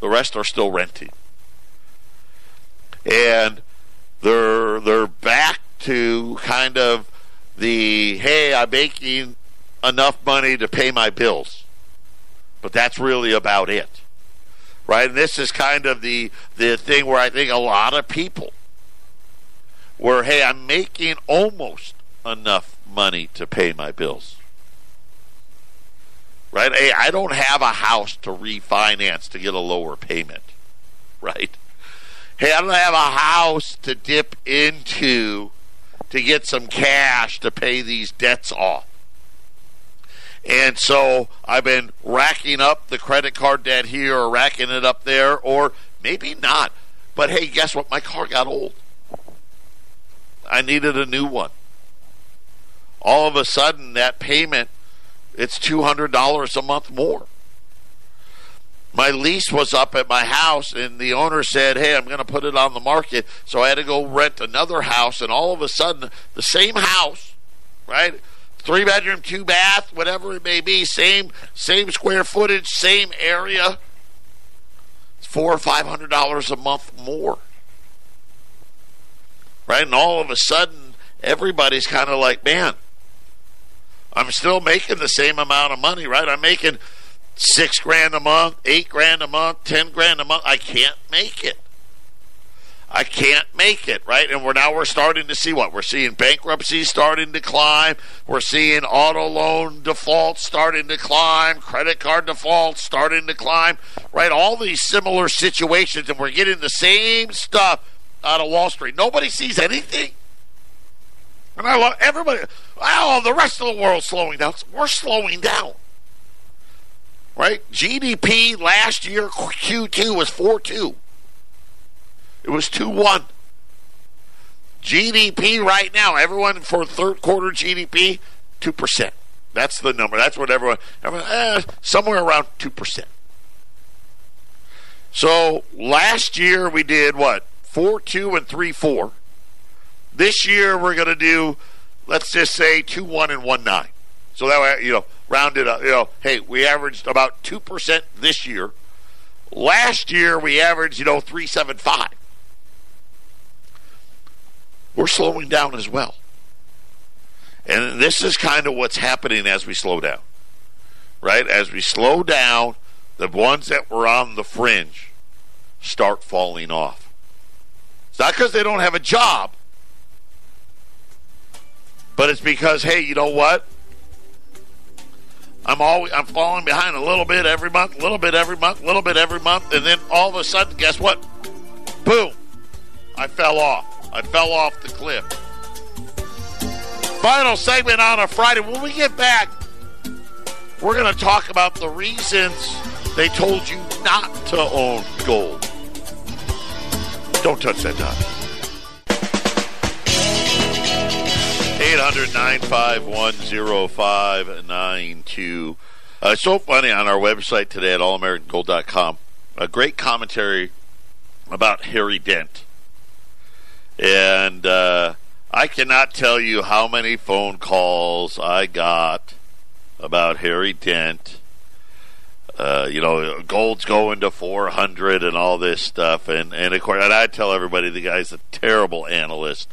The 0.00 0.08
rest 0.08 0.36
are 0.36 0.44
still 0.44 0.70
renting. 0.70 1.10
And 3.10 3.62
they're 4.20 4.80
they're 4.80 5.06
back 5.06 5.60
to 5.80 6.38
kind 6.42 6.76
of 6.76 7.10
the 7.56 8.18
hey, 8.18 8.54
I'm 8.54 8.70
making 8.70 9.36
enough 9.82 10.18
money 10.24 10.56
to 10.56 10.68
pay 10.68 10.90
my 10.90 11.10
bills. 11.10 11.64
But 12.62 12.72
that's 12.72 12.98
really 12.98 13.32
about 13.32 13.70
it. 13.70 14.00
Right? 14.86 15.08
And 15.08 15.16
this 15.16 15.38
is 15.38 15.52
kind 15.52 15.86
of 15.86 16.00
the 16.00 16.30
the 16.56 16.76
thing 16.76 17.06
where 17.06 17.18
I 17.18 17.30
think 17.30 17.50
a 17.50 17.56
lot 17.56 17.94
of 17.94 18.08
people 18.08 18.52
where 19.98 20.24
hey, 20.24 20.42
I'm 20.42 20.66
making 20.66 21.16
almost 21.26 21.94
enough 22.24 22.76
money 22.92 23.28
to 23.34 23.46
pay 23.46 23.72
my 23.72 23.92
bills 23.92 24.36
right? 26.52 26.74
Hey, 26.74 26.92
I 26.96 27.10
don't 27.10 27.32
have 27.32 27.62
a 27.62 27.72
house 27.72 28.16
to 28.16 28.30
refinance 28.30 29.28
to 29.30 29.38
get 29.38 29.54
a 29.54 29.58
lower 29.58 29.96
payment, 29.96 30.42
right? 31.20 31.56
Hey, 32.36 32.52
I 32.52 32.60
don't 32.60 32.70
have 32.70 32.94
a 32.94 33.16
house 33.16 33.76
to 33.82 33.94
dip 33.94 34.36
into 34.46 35.50
to 36.08 36.22
get 36.22 36.46
some 36.46 36.66
cash 36.66 37.38
to 37.40 37.50
pay 37.50 37.82
these 37.82 38.10
debts 38.12 38.50
off. 38.50 38.86
And 40.44 40.78
so 40.78 41.28
I've 41.44 41.64
been 41.64 41.90
racking 42.02 42.60
up 42.60 42.88
the 42.88 42.98
credit 42.98 43.34
card 43.34 43.62
debt 43.62 43.86
here 43.86 44.16
or 44.16 44.30
racking 44.30 44.70
it 44.70 44.84
up 44.84 45.04
there, 45.04 45.38
or 45.38 45.72
maybe 46.02 46.34
not. 46.34 46.72
But 47.14 47.30
hey, 47.30 47.46
guess 47.46 47.74
what? 47.74 47.90
My 47.90 48.00
car 48.00 48.26
got 48.26 48.46
old. 48.46 48.72
I 50.50 50.62
needed 50.62 50.96
a 50.96 51.06
new 51.06 51.26
one. 51.26 51.50
All 53.00 53.28
of 53.28 53.36
a 53.36 53.44
sudden, 53.44 53.92
that 53.94 54.18
payment 54.18 54.68
it's 55.34 55.58
$200 55.58 56.56
a 56.56 56.62
month 56.62 56.90
more. 56.90 57.26
My 58.92 59.10
lease 59.10 59.52
was 59.52 59.72
up 59.72 59.94
at 59.94 60.08
my 60.08 60.24
house, 60.24 60.72
and 60.72 60.98
the 60.98 61.14
owner 61.14 61.42
said, 61.42 61.76
Hey, 61.76 61.96
I'm 61.96 62.04
going 62.04 62.18
to 62.18 62.24
put 62.24 62.44
it 62.44 62.56
on 62.56 62.74
the 62.74 62.80
market. 62.80 63.24
So 63.44 63.62
I 63.62 63.68
had 63.68 63.76
to 63.76 63.84
go 63.84 64.04
rent 64.04 64.40
another 64.40 64.82
house, 64.82 65.20
and 65.20 65.30
all 65.30 65.52
of 65.52 65.62
a 65.62 65.68
sudden, 65.68 66.10
the 66.34 66.42
same 66.42 66.74
house, 66.74 67.34
right? 67.86 68.20
Three 68.60 68.84
bedroom, 68.84 69.22
two 69.22 69.44
bath, 69.44 69.90
whatever 69.94 70.34
it 70.34 70.44
may 70.44 70.60
be, 70.60 70.84
same 70.84 71.30
same 71.54 71.90
square 71.90 72.24
footage, 72.24 72.66
same 72.68 73.10
area. 73.18 73.78
It's 75.18 75.26
four 75.26 75.52
or 75.52 75.58
five 75.58 75.86
hundred 75.86 76.10
dollars 76.10 76.50
a 76.50 76.56
month 76.56 76.92
more. 76.98 77.38
Right? 79.66 79.84
And 79.84 79.94
all 79.94 80.20
of 80.20 80.30
a 80.30 80.36
sudden 80.36 80.94
everybody's 81.22 81.86
kind 81.86 82.08
of 82.08 82.18
like, 82.18 82.44
man, 82.44 82.74
I'm 84.12 84.30
still 84.30 84.60
making 84.60 84.98
the 84.98 85.08
same 85.08 85.38
amount 85.38 85.72
of 85.72 85.78
money, 85.78 86.06
right? 86.06 86.28
I'm 86.28 86.40
making 86.40 86.78
six 87.36 87.78
grand 87.78 88.14
a 88.14 88.20
month, 88.20 88.56
eight 88.64 88.88
grand 88.88 89.22
a 89.22 89.26
month, 89.26 89.64
ten 89.64 89.90
grand 89.90 90.20
a 90.20 90.24
month. 90.24 90.42
I 90.44 90.56
can't 90.56 90.96
make 91.10 91.44
it. 91.44 91.58
I 92.92 93.04
can't 93.04 93.46
make 93.56 93.86
it, 93.86 94.04
right? 94.04 94.28
And 94.28 94.44
we're 94.44 94.52
now 94.52 94.74
we're 94.74 94.84
starting 94.84 95.28
to 95.28 95.34
see 95.36 95.52
what 95.52 95.72
we're 95.72 95.80
seeing 95.80 96.14
bankruptcies 96.14 96.90
starting 96.90 97.32
to 97.32 97.40
climb. 97.40 97.94
We're 98.26 98.40
seeing 98.40 98.82
auto 98.82 99.28
loan 99.28 99.82
defaults 99.82 100.44
starting 100.44 100.88
to 100.88 100.96
climb, 100.96 101.60
credit 101.60 102.00
card 102.00 102.26
defaults 102.26 102.82
starting 102.82 103.28
to 103.28 103.34
climb, 103.34 103.78
right? 104.12 104.32
All 104.32 104.56
these 104.56 104.82
similar 104.82 105.28
situations, 105.28 106.10
and 106.10 106.18
we're 106.18 106.32
getting 106.32 106.58
the 106.58 106.68
same 106.68 107.30
stuff 107.30 107.88
out 108.24 108.40
of 108.40 108.50
Wall 108.50 108.70
Street. 108.70 108.96
Nobody 108.96 109.28
sees 109.28 109.58
anything. 109.60 110.10
And 111.56 111.68
I 111.68 111.76
love 111.76 111.94
everybody. 112.00 112.40
Oh, 112.76 113.20
the 113.22 113.34
rest 113.34 113.60
of 113.60 113.68
the 113.68 113.80
world's 113.80 114.06
slowing 114.06 114.38
down. 114.38 114.54
We're 114.72 114.88
slowing 114.88 115.40
down. 115.40 115.74
Right? 117.36 117.62
GDP 117.70 118.58
last 118.58 119.06
year, 119.06 119.28
Q2 119.28 120.16
was 120.16 120.28
4 120.28 120.58
2. 120.58 120.96
It 122.44 122.50
was 122.50 122.68
2 122.68 122.88
1. 122.88 123.24
GDP 124.82 125.62
right 125.62 125.92
now, 125.92 126.16
everyone 126.16 126.60
for 126.60 126.84
third 126.86 127.20
quarter 127.20 127.48
GDP, 127.48 128.18
2%. 128.60 129.10
That's 129.52 129.80
the 129.80 129.92
number. 129.92 130.16
That's 130.16 130.38
what 130.38 130.50
everyone, 130.50 130.78
everyone 131.02 131.26
eh, 131.28 131.62
somewhere 131.82 132.22
around 132.22 132.46
2%. 132.58 133.04
So 135.12 135.64
last 135.74 136.38
year 136.38 136.68
we 136.70 136.82
did 136.82 137.16
what? 137.16 137.46
4 137.62 138.00
2 138.00 138.36
and 138.36 138.46
3 138.46 138.72
4. 138.72 139.12
This 140.14 140.46
year 140.46 140.76
we're 140.76 140.94
going 140.94 141.08
to 141.08 141.14
do, 141.14 141.56
let's 142.06 142.32
just 142.32 142.54
say 142.54 142.82
two 142.82 143.04
one 143.04 143.30
and 143.30 143.42
one 143.42 143.64
nine. 143.64 143.88
So 144.34 144.48
that 144.48 144.60
way, 144.60 144.84
you 144.84 144.92
know, 144.92 145.04
rounded 145.28 145.68
up. 145.68 145.82
You 145.82 145.90
know, 145.90 146.08
hey, 146.20 146.40
we 146.40 146.66
averaged 146.66 147.06
about 147.06 147.42
two 147.42 147.60
percent 147.60 148.04
this 148.16 148.46
year. 148.46 148.72
Last 149.52 150.10
year 150.10 150.38
we 150.38 150.60
averaged, 150.60 150.98
you 150.98 151.04
know, 151.04 151.20
three 151.20 151.46
seven 151.46 151.76
five. 151.78 152.10
We're 154.96 155.06
slowing 155.06 155.48
down 155.48 155.74
as 155.74 155.88
well. 155.88 156.16
And 157.66 158.00
this 158.00 158.22
is 158.22 158.36
kind 158.36 158.66
of 158.66 158.74
what's 158.74 158.96
happening 158.96 159.46
as 159.46 159.66
we 159.66 159.74
slow 159.74 160.00
down. 160.00 160.20
Right? 161.20 161.46
As 161.46 161.70
we 161.70 161.80
slow 161.80 162.22
down, 162.22 162.76
the 163.18 163.28
ones 163.28 163.66
that 163.66 163.90
were 163.90 164.06
on 164.06 164.34
the 164.34 164.44
fringe 164.44 165.12
start 165.80 166.24
falling 166.24 166.70
off. 166.70 167.12
It's 168.10 168.18
not 168.18 168.34
because 168.34 168.52
they 168.52 168.62
don't 168.62 168.80
have 168.80 168.94
a 168.94 169.00
job. 169.00 169.52
But 172.16 172.30
it's 172.30 172.40
because, 172.40 172.82
hey, 172.82 173.00
you 173.00 173.14
know 173.14 173.28
what? 173.28 173.66
I'm 175.64 175.80
always 175.80 176.12
I'm 176.12 176.26
falling 176.26 176.64
behind 176.64 176.96
a 176.96 177.00
little 177.00 177.24
bit 177.24 177.46
every 177.46 177.70
month, 177.70 177.98
a 177.98 178.02
little 178.02 178.18
bit 178.18 178.34
every 178.34 178.56
month, 178.56 178.82
a 178.82 178.86
little 178.86 179.02
bit 179.02 179.16
every 179.16 179.40
month, 179.40 179.72
and 179.72 179.84
then 179.84 179.98
all 180.10 180.30
of 180.30 180.36
a 180.36 180.44
sudden, 180.44 180.76
guess 180.76 180.98
what? 180.98 181.24
Boom! 182.04 182.32
I 183.16 183.28
fell 183.28 183.58
off. 183.58 183.99
I 184.12 184.22
fell 184.22 184.52
off 184.52 184.80
the 184.82 184.88
cliff. 184.88 185.24
Final 187.20 187.56
segment 187.56 188.00
on 188.00 188.20
a 188.20 188.26
Friday. 188.26 188.60
When 188.60 188.82
we 188.82 188.92
get 188.92 189.16
back, 189.16 189.50
we're 190.80 190.94
going 190.94 191.12
to 191.12 191.20
talk 191.20 191.50
about 191.50 191.74
the 191.74 191.88
reasons 191.88 192.76
they 193.14 193.28
told 193.28 193.68
you 193.68 193.76
not 194.02 194.34
to 194.46 194.58
own 194.58 195.04
gold. 195.26 195.60
Don't 197.42 197.60
touch 197.60 197.82
that 197.82 197.96
dot. 197.98 198.16
800 201.82 202.34
951 202.34 203.88
0592. 203.88 205.76
Uh, 206.22 206.36
so 206.36 206.58
funny 206.58 206.90
on 206.90 207.08
our 207.08 207.18
website 207.18 207.70
today 207.70 207.94
at 207.94 208.00
allamericangold.com. 208.00 209.18
A 209.56 209.66
great 209.68 209.96
commentary 209.96 210.70
about 211.50 211.84
Harry 211.84 212.18
Dent. 212.18 212.64
And 214.00 214.64
uh, 214.64 215.14
I 215.50 215.66
cannot 215.66 216.14
tell 216.14 216.40
you 216.40 216.62
how 216.62 216.88
many 216.88 217.18
phone 217.18 217.58
calls 217.58 218.38
I 218.38 218.64
got 218.64 219.34
about 219.98 220.38
Harry 220.38 220.72
Dent. 220.72 221.38
Uh, 222.58 222.88
you 222.90 223.02
know, 223.02 223.42
gold's 223.42 223.84
going 223.84 224.20
to 224.20 224.30
400 224.30 225.22
and 225.22 225.36
all 225.36 225.58
this 225.58 225.82
stuff. 225.82 226.28
And, 226.28 226.54
and 226.54 226.72
of 226.72 226.80
course, 226.80 227.04
and 227.04 227.12
I 227.12 227.26
tell 227.26 227.52
everybody 227.52 227.90
the 227.90 228.00
guy's 228.00 228.32
a 228.32 228.38
terrible 228.50 229.06
analyst. 229.06 229.70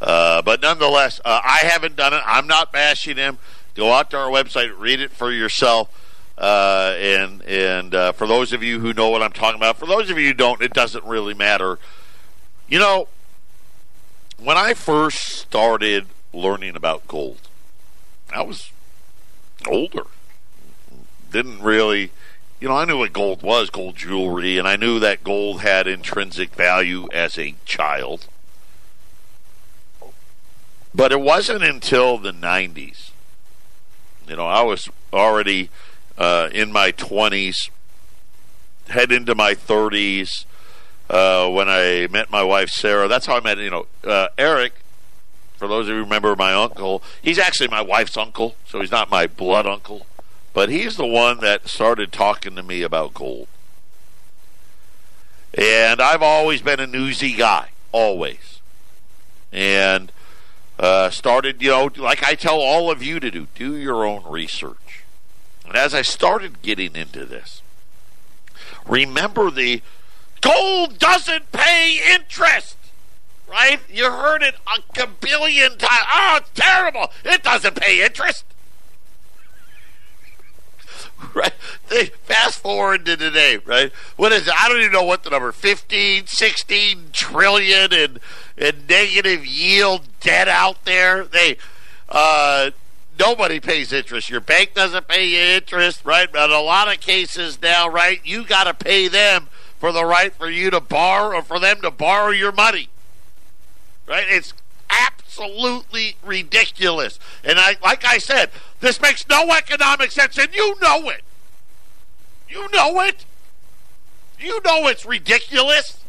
Uh, 0.00 0.40
but 0.40 0.62
nonetheless, 0.62 1.20
uh, 1.26 1.42
I 1.44 1.58
haven't 1.66 1.96
done 1.96 2.14
it. 2.14 2.22
I'm 2.24 2.46
not 2.46 2.72
bashing 2.72 3.18
him. 3.18 3.36
Go 3.74 3.92
out 3.92 4.10
to 4.12 4.16
our 4.16 4.30
website, 4.30 4.72
read 4.78 5.00
it 5.00 5.10
for 5.10 5.30
yourself. 5.30 5.90
Uh, 6.38 6.94
and 6.98 7.42
and 7.42 7.94
uh, 7.94 8.12
for 8.12 8.26
those 8.26 8.52
of 8.54 8.62
you 8.62 8.80
who 8.80 8.94
know 8.94 9.08
what 9.08 9.22
I'm 9.22 9.32
talking 9.32 9.58
about, 9.58 9.78
for 9.78 9.86
those 9.86 10.08
of 10.10 10.18
you 10.18 10.28
who 10.28 10.34
don't, 10.34 10.62
it 10.62 10.72
doesn't 10.72 11.04
really 11.04 11.32
matter. 11.32 11.78
You 12.68 12.78
know, 12.78 13.08
when 14.38 14.56
I 14.56 14.74
first 14.74 15.18
started 15.18 16.06
learning 16.32 16.76
about 16.76 17.06
gold, 17.08 17.48
I 18.32 18.42
was 18.42 18.70
older. 19.66 20.04
Didn't 21.30 21.60
really, 21.60 22.10
you 22.60 22.68
know, 22.68 22.76
I 22.76 22.84
knew 22.84 22.98
what 22.98 23.12
gold 23.12 23.42
was, 23.42 23.70
gold 23.70 23.96
jewelry, 23.96 24.58
and 24.58 24.68
I 24.68 24.76
knew 24.76 24.98
that 24.98 25.24
gold 25.24 25.62
had 25.62 25.86
intrinsic 25.86 26.54
value 26.54 27.08
as 27.12 27.38
a 27.38 27.54
child. 27.64 28.28
But 30.94 31.12
it 31.12 31.20
wasn't 31.20 31.62
until 31.62 32.16
the 32.16 32.32
90s. 32.32 33.10
You 34.28 34.36
know, 34.36 34.46
I 34.46 34.62
was 34.62 34.88
already 35.12 35.70
uh, 36.16 36.48
in 36.52 36.72
my 36.72 36.92
20s, 36.92 37.70
head 38.88 39.12
into 39.12 39.34
my 39.34 39.54
30s 39.54 40.46
uh, 41.08 41.48
when 41.48 41.68
I 41.68 42.08
met 42.10 42.30
my 42.30 42.42
wife, 42.42 42.70
Sarah. 42.70 43.08
That's 43.08 43.26
how 43.26 43.36
I 43.36 43.40
met, 43.40 43.58
you 43.58 43.70
know, 43.70 43.86
uh, 44.04 44.28
Eric. 44.38 44.72
For 45.56 45.66
those 45.68 45.86
of 45.86 45.90
you 45.90 45.96
who 45.96 46.04
remember 46.04 46.36
my 46.36 46.52
uncle, 46.52 47.02
he's 47.22 47.38
actually 47.38 47.68
my 47.68 47.80
wife's 47.80 48.16
uncle, 48.16 48.56
so 48.66 48.80
he's 48.80 48.90
not 48.90 49.10
my 49.10 49.26
blood 49.26 49.66
uncle. 49.66 50.06
But 50.52 50.68
he's 50.68 50.96
the 50.96 51.06
one 51.06 51.40
that 51.40 51.68
started 51.68 52.12
talking 52.12 52.56
to 52.56 52.62
me 52.62 52.82
about 52.82 53.14
gold. 53.14 53.48
And 55.54 56.00
I've 56.00 56.22
always 56.22 56.60
been 56.60 56.80
a 56.80 56.86
newsy 56.86 57.32
guy, 57.32 57.70
always. 57.92 58.60
And 59.50 60.12
uh, 60.78 61.08
started, 61.08 61.62
you 61.62 61.70
know, 61.70 61.90
like 61.96 62.22
I 62.22 62.34
tell 62.34 62.60
all 62.60 62.90
of 62.90 63.02
you 63.02 63.20
to 63.20 63.30
do, 63.30 63.46
do 63.54 63.76
your 63.76 64.04
own 64.04 64.24
research. 64.26 65.04
And 65.64 65.74
as 65.74 65.94
I 65.94 66.02
started 66.02 66.60
getting 66.60 66.94
into 66.94 67.24
this, 67.24 67.62
remember 68.86 69.50
the 69.50 69.82
gold 70.40 70.98
doesn't 70.98 71.52
pay 71.52 72.00
interest, 72.14 72.76
right? 73.48 73.80
You 73.92 74.10
heard 74.10 74.42
it 74.42 74.54
a 74.98 75.06
billion 75.06 75.78
times. 75.78 76.06
Oh, 76.10 76.38
it's 76.40 76.50
terrible. 76.54 77.10
It 77.24 77.42
doesn't 77.42 77.76
pay 77.76 78.04
interest. 78.04 78.44
right? 81.34 81.52
They 81.88 82.06
fast 82.06 82.58
forward 82.58 83.04
to 83.06 83.16
today, 83.16 83.58
right? 83.64 83.92
What 84.16 84.32
is 84.32 84.46
it? 84.46 84.54
I 84.58 84.68
don't 84.68 84.80
even 84.80 84.92
know 84.92 85.04
what 85.04 85.24
the 85.24 85.30
number 85.30 85.52
15, 85.52 86.26
16 86.26 87.08
trillion 87.12 87.92
and 87.92 88.20
and 88.58 88.88
negative 88.88 89.44
yield 89.44 90.02
debt 90.20 90.48
out 90.48 90.84
there. 90.84 91.24
They 91.24 91.58
uh 92.08 92.70
nobody 93.18 93.60
pays 93.60 93.92
interest. 93.92 94.30
Your 94.30 94.40
bank 94.40 94.74
doesn't 94.74 95.08
pay 95.08 95.26
you 95.26 95.56
interest, 95.56 96.04
right? 96.04 96.30
But 96.30 96.50
in 96.50 96.56
a 96.56 96.60
lot 96.60 96.92
of 96.92 97.00
cases 97.00 97.60
now, 97.60 97.88
right, 97.88 98.20
you 98.24 98.44
got 98.44 98.64
to 98.64 98.74
pay 98.74 99.08
them 99.08 99.48
for 99.78 99.92
the 99.92 100.04
right 100.04 100.32
for 100.32 100.48
you 100.48 100.70
to 100.70 100.80
borrow 100.80 101.38
or 101.38 101.42
for 101.42 101.58
them 101.58 101.80
to 101.82 101.90
borrow 101.90 102.30
your 102.30 102.52
money. 102.52 102.88
Right? 104.06 104.26
It's 104.28 104.54
absolutely 104.88 106.16
ridiculous. 106.24 107.18
And 107.44 107.58
I 107.58 107.76
like 107.82 108.04
I 108.04 108.18
said, 108.18 108.50
this 108.80 109.00
makes 109.00 109.28
no 109.28 109.52
economic 109.52 110.10
sense 110.10 110.38
and 110.38 110.54
you 110.54 110.76
know 110.80 111.08
it. 111.10 111.22
You 112.48 112.68
know 112.72 113.00
it. 113.00 113.24
You 114.38 114.60
know 114.64 114.86
it's 114.86 115.04
ridiculous. 115.04 116.02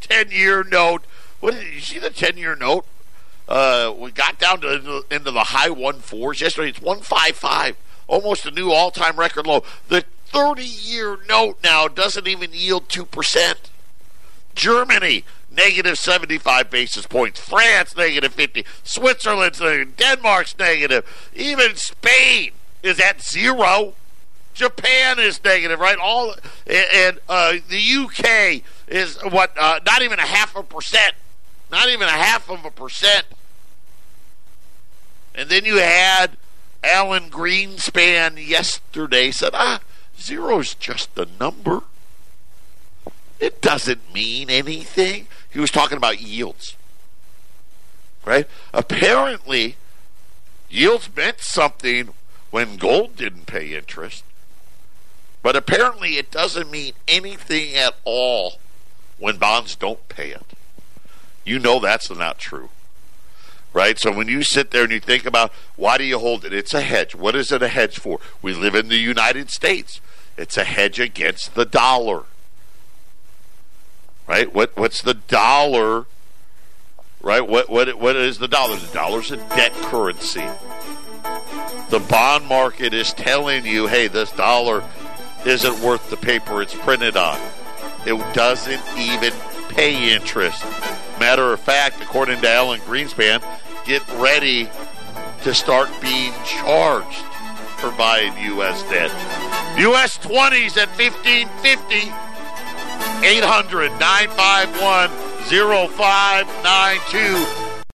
10-year 0.00 0.64
note. 0.64 1.04
What 1.40 1.54
did 1.54 1.74
you 1.74 1.80
see 1.80 1.98
the 1.98 2.10
10-year 2.10 2.56
note? 2.56 2.86
Uh, 3.48 3.94
we 3.96 4.10
got 4.10 4.38
down 4.38 4.60
to 4.60 5.04
into 5.10 5.30
the 5.30 5.44
high 5.44 5.70
one 5.70 6.00
fours 6.00 6.40
yesterday. 6.40 6.68
It's 6.68 6.82
one 6.82 7.00
five 7.00 7.34
five, 7.34 7.76
almost 8.06 8.44
a 8.44 8.50
new 8.50 8.70
all 8.70 8.90
time 8.90 9.16
record 9.16 9.46
low. 9.46 9.64
The 9.88 10.04
thirty 10.32 10.64
year 10.64 11.18
note 11.28 11.58
now 11.62 11.88
doesn't 11.88 12.26
even 12.26 12.50
yield 12.52 12.88
two 12.88 13.04
percent. 13.04 13.70
Germany 14.54 15.24
negative 15.50 15.98
seventy 15.98 16.38
five 16.38 16.70
basis 16.70 17.06
points. 17.06 17.40
France 17.40 17.96
negative 17.96 18.32
fifty. 18.32 18.64
Switzerland's 18.82 19.60
negative. 19.60 19.96
Denmark's 19.96 20.58
negative. 20.58 21.30
Even 21.34 21.76
Spain 21.76 22.52
is 22.82 23.00
at 23.00 23.22
zero. 23.22 23.94
Japan 24.54 25.20
is 25.20 25.42
negative, 25.44 25.78
right? 25.78 25.98
All 25.98 26.34
and 26.66 27.18
uh, 27.28 27.54
the 27.68 27.80
UK 27.96 28.62
is 28.88 29.16
what? 29.30 29.52
Uh, 29.58 29.80
not 29.86 30.02
even 30.02 30.18
a 30.18 30.26
half 30.26 30.56
a 30.56 30.62
percent. 30.62 31.14
Not 31.70 31.88
even 31.88 32.08
a 32.08 32.12
half 32.12 32.50
of 32.50 32.64
a 32.64 32.70
percent. 32.70 33.24
And 35.34 35.48
then 35.48 35.64
you 35.64 35.76
had 35.76 36.36
Alan 36.82 37.30
Greenspan 37.30 38.44
yesterday 38.44 39.30
said, 39.30 39.50
ah, 39.54 39.80
zero's 40.18 40.74
just 40.74 41.16
a 41.18 41.26
number. 41.38 41.82
It 43.40 43.60
doesn't 43.60 44.12
mean 44.12 44.50
anything. 44.50 45.28
He 45.50 45.60
was 45.60 45.70
talking 45.70 45.96
about 45.96 46.20
yields. 46.20 46.76
Right? 48.24 48.46
Apparently, 48.74 49.76
yields 50.68 51.08
meant 51.14 51.40
something 51.40 52.10
when 52.50 52.76
gold 52.76 53.16
didn't 53.16 53.46
pay 53.46 53.74
interest. 53.74 54.24
But 55.42 55.56
apparently, 55.56 56.16
it 56.16 56.30
doesn't 56.30 56.70
mean 56.70 56.94
anything 57.06 57.74
at 57.74 57.94
all 58.04 58.58
when 59.18 59.38
bonds 59.38 59.76
don't 59.76 60.08
pay 60.08 60.30
it. 60.30 60.46
You 61.44 61.58
know 61.58 61.78
that's 61.78 62.10
not 62.10 62.38
true 62.38 62.70
right? 63.72 63.98
So 63.98 64.12
when 64.12 64.28
you 64.28 64.42
sit 64.42 64.70
there 64.70 64.82
and 64.82 64.92
you 64.92 65.00
think 65.00 65.26
about 65.26 65.52
why 65.76 65.98
do 65.98 66.04
you 66.04 66.18
hold 66.18 66.44
it? 66.44 66.52
It's 66.52 66.74
a 66.74 66.80
hedge. 66.80 67.14
What 67.14 67.36
is 67.36 67.52
it 67.52 67.62
a 67.62 67.68
hedge 67.68 67.98
for? 67.98 68.18
We 68.42 68.52
live 68.52 68.74
in 68.74 68.88
the 68.88 68.96
United 68.96 69.50
States. 69.50 70.00
It's 70.38 70.56
a 70.56 70.62
hedge 70.62 71.00
against 71.00 71.56
the 71.56 71.64
dollar. 71.64 72.22
Right? 74.28 74.54
What 74.54 74.76
what's 74.76 75.02
the 75.02 75.14
dollar? 75.14 76.06
Right? 77.20 77.46
What 77.46 77.68
what 77.68 77.98
what 77.98 78.14
is 78.14 78.38
the 78.38 78.46
dollar? 78.46 78.76
The 78.76 78.94
dollar's 78.94 79.32
a 79.32 79.36
debt 79.36 79.72
currency. 79.72 80.46
The 81.90 81.98
bond 82.08 82.46
market 82.46 82.94
is 82.94 83.12
telling 83.12 83.66
you, 83.66 83.88
hey, 83.88 84.06
this 84.06 84.30
dollar 84.30 84.84
isn't 85.44 85.80
worth 85.80 86.08
the 86.08 86.16
paper 86.16 86.62
it's 86.62 86.74
printed 86.74 87.16
on. 87.16 87.38
It 88.06 88.16
doesn't 88.34 88.82
even 88.96 89.32
pay 89.70 90.14
interest. 90.14 90.62
Matter 91.18 91.52
of 91.52 91.58
fact, 91.58 92.00
according 92.00 92.40
to 92.42 92.48
Alan 92.48 92.80
Greenspan, 92.80 93.42
get 93.84 94.06
ready 94.10 94.68
to 95.42 95.52
start 95.52 95.90
being 96.00 96.32
charged 96.44 97.24
buying 97.92 98.36
U.S. 98.54 98.82
debt. 98.84 99.10
U.S. 99.78 100.18
20s 100.18 100.76
at 100.76 100.88
1550. 100.98 102.12
800 103.26 103.90
951 103.98 105.10
0592. 105.48 107.67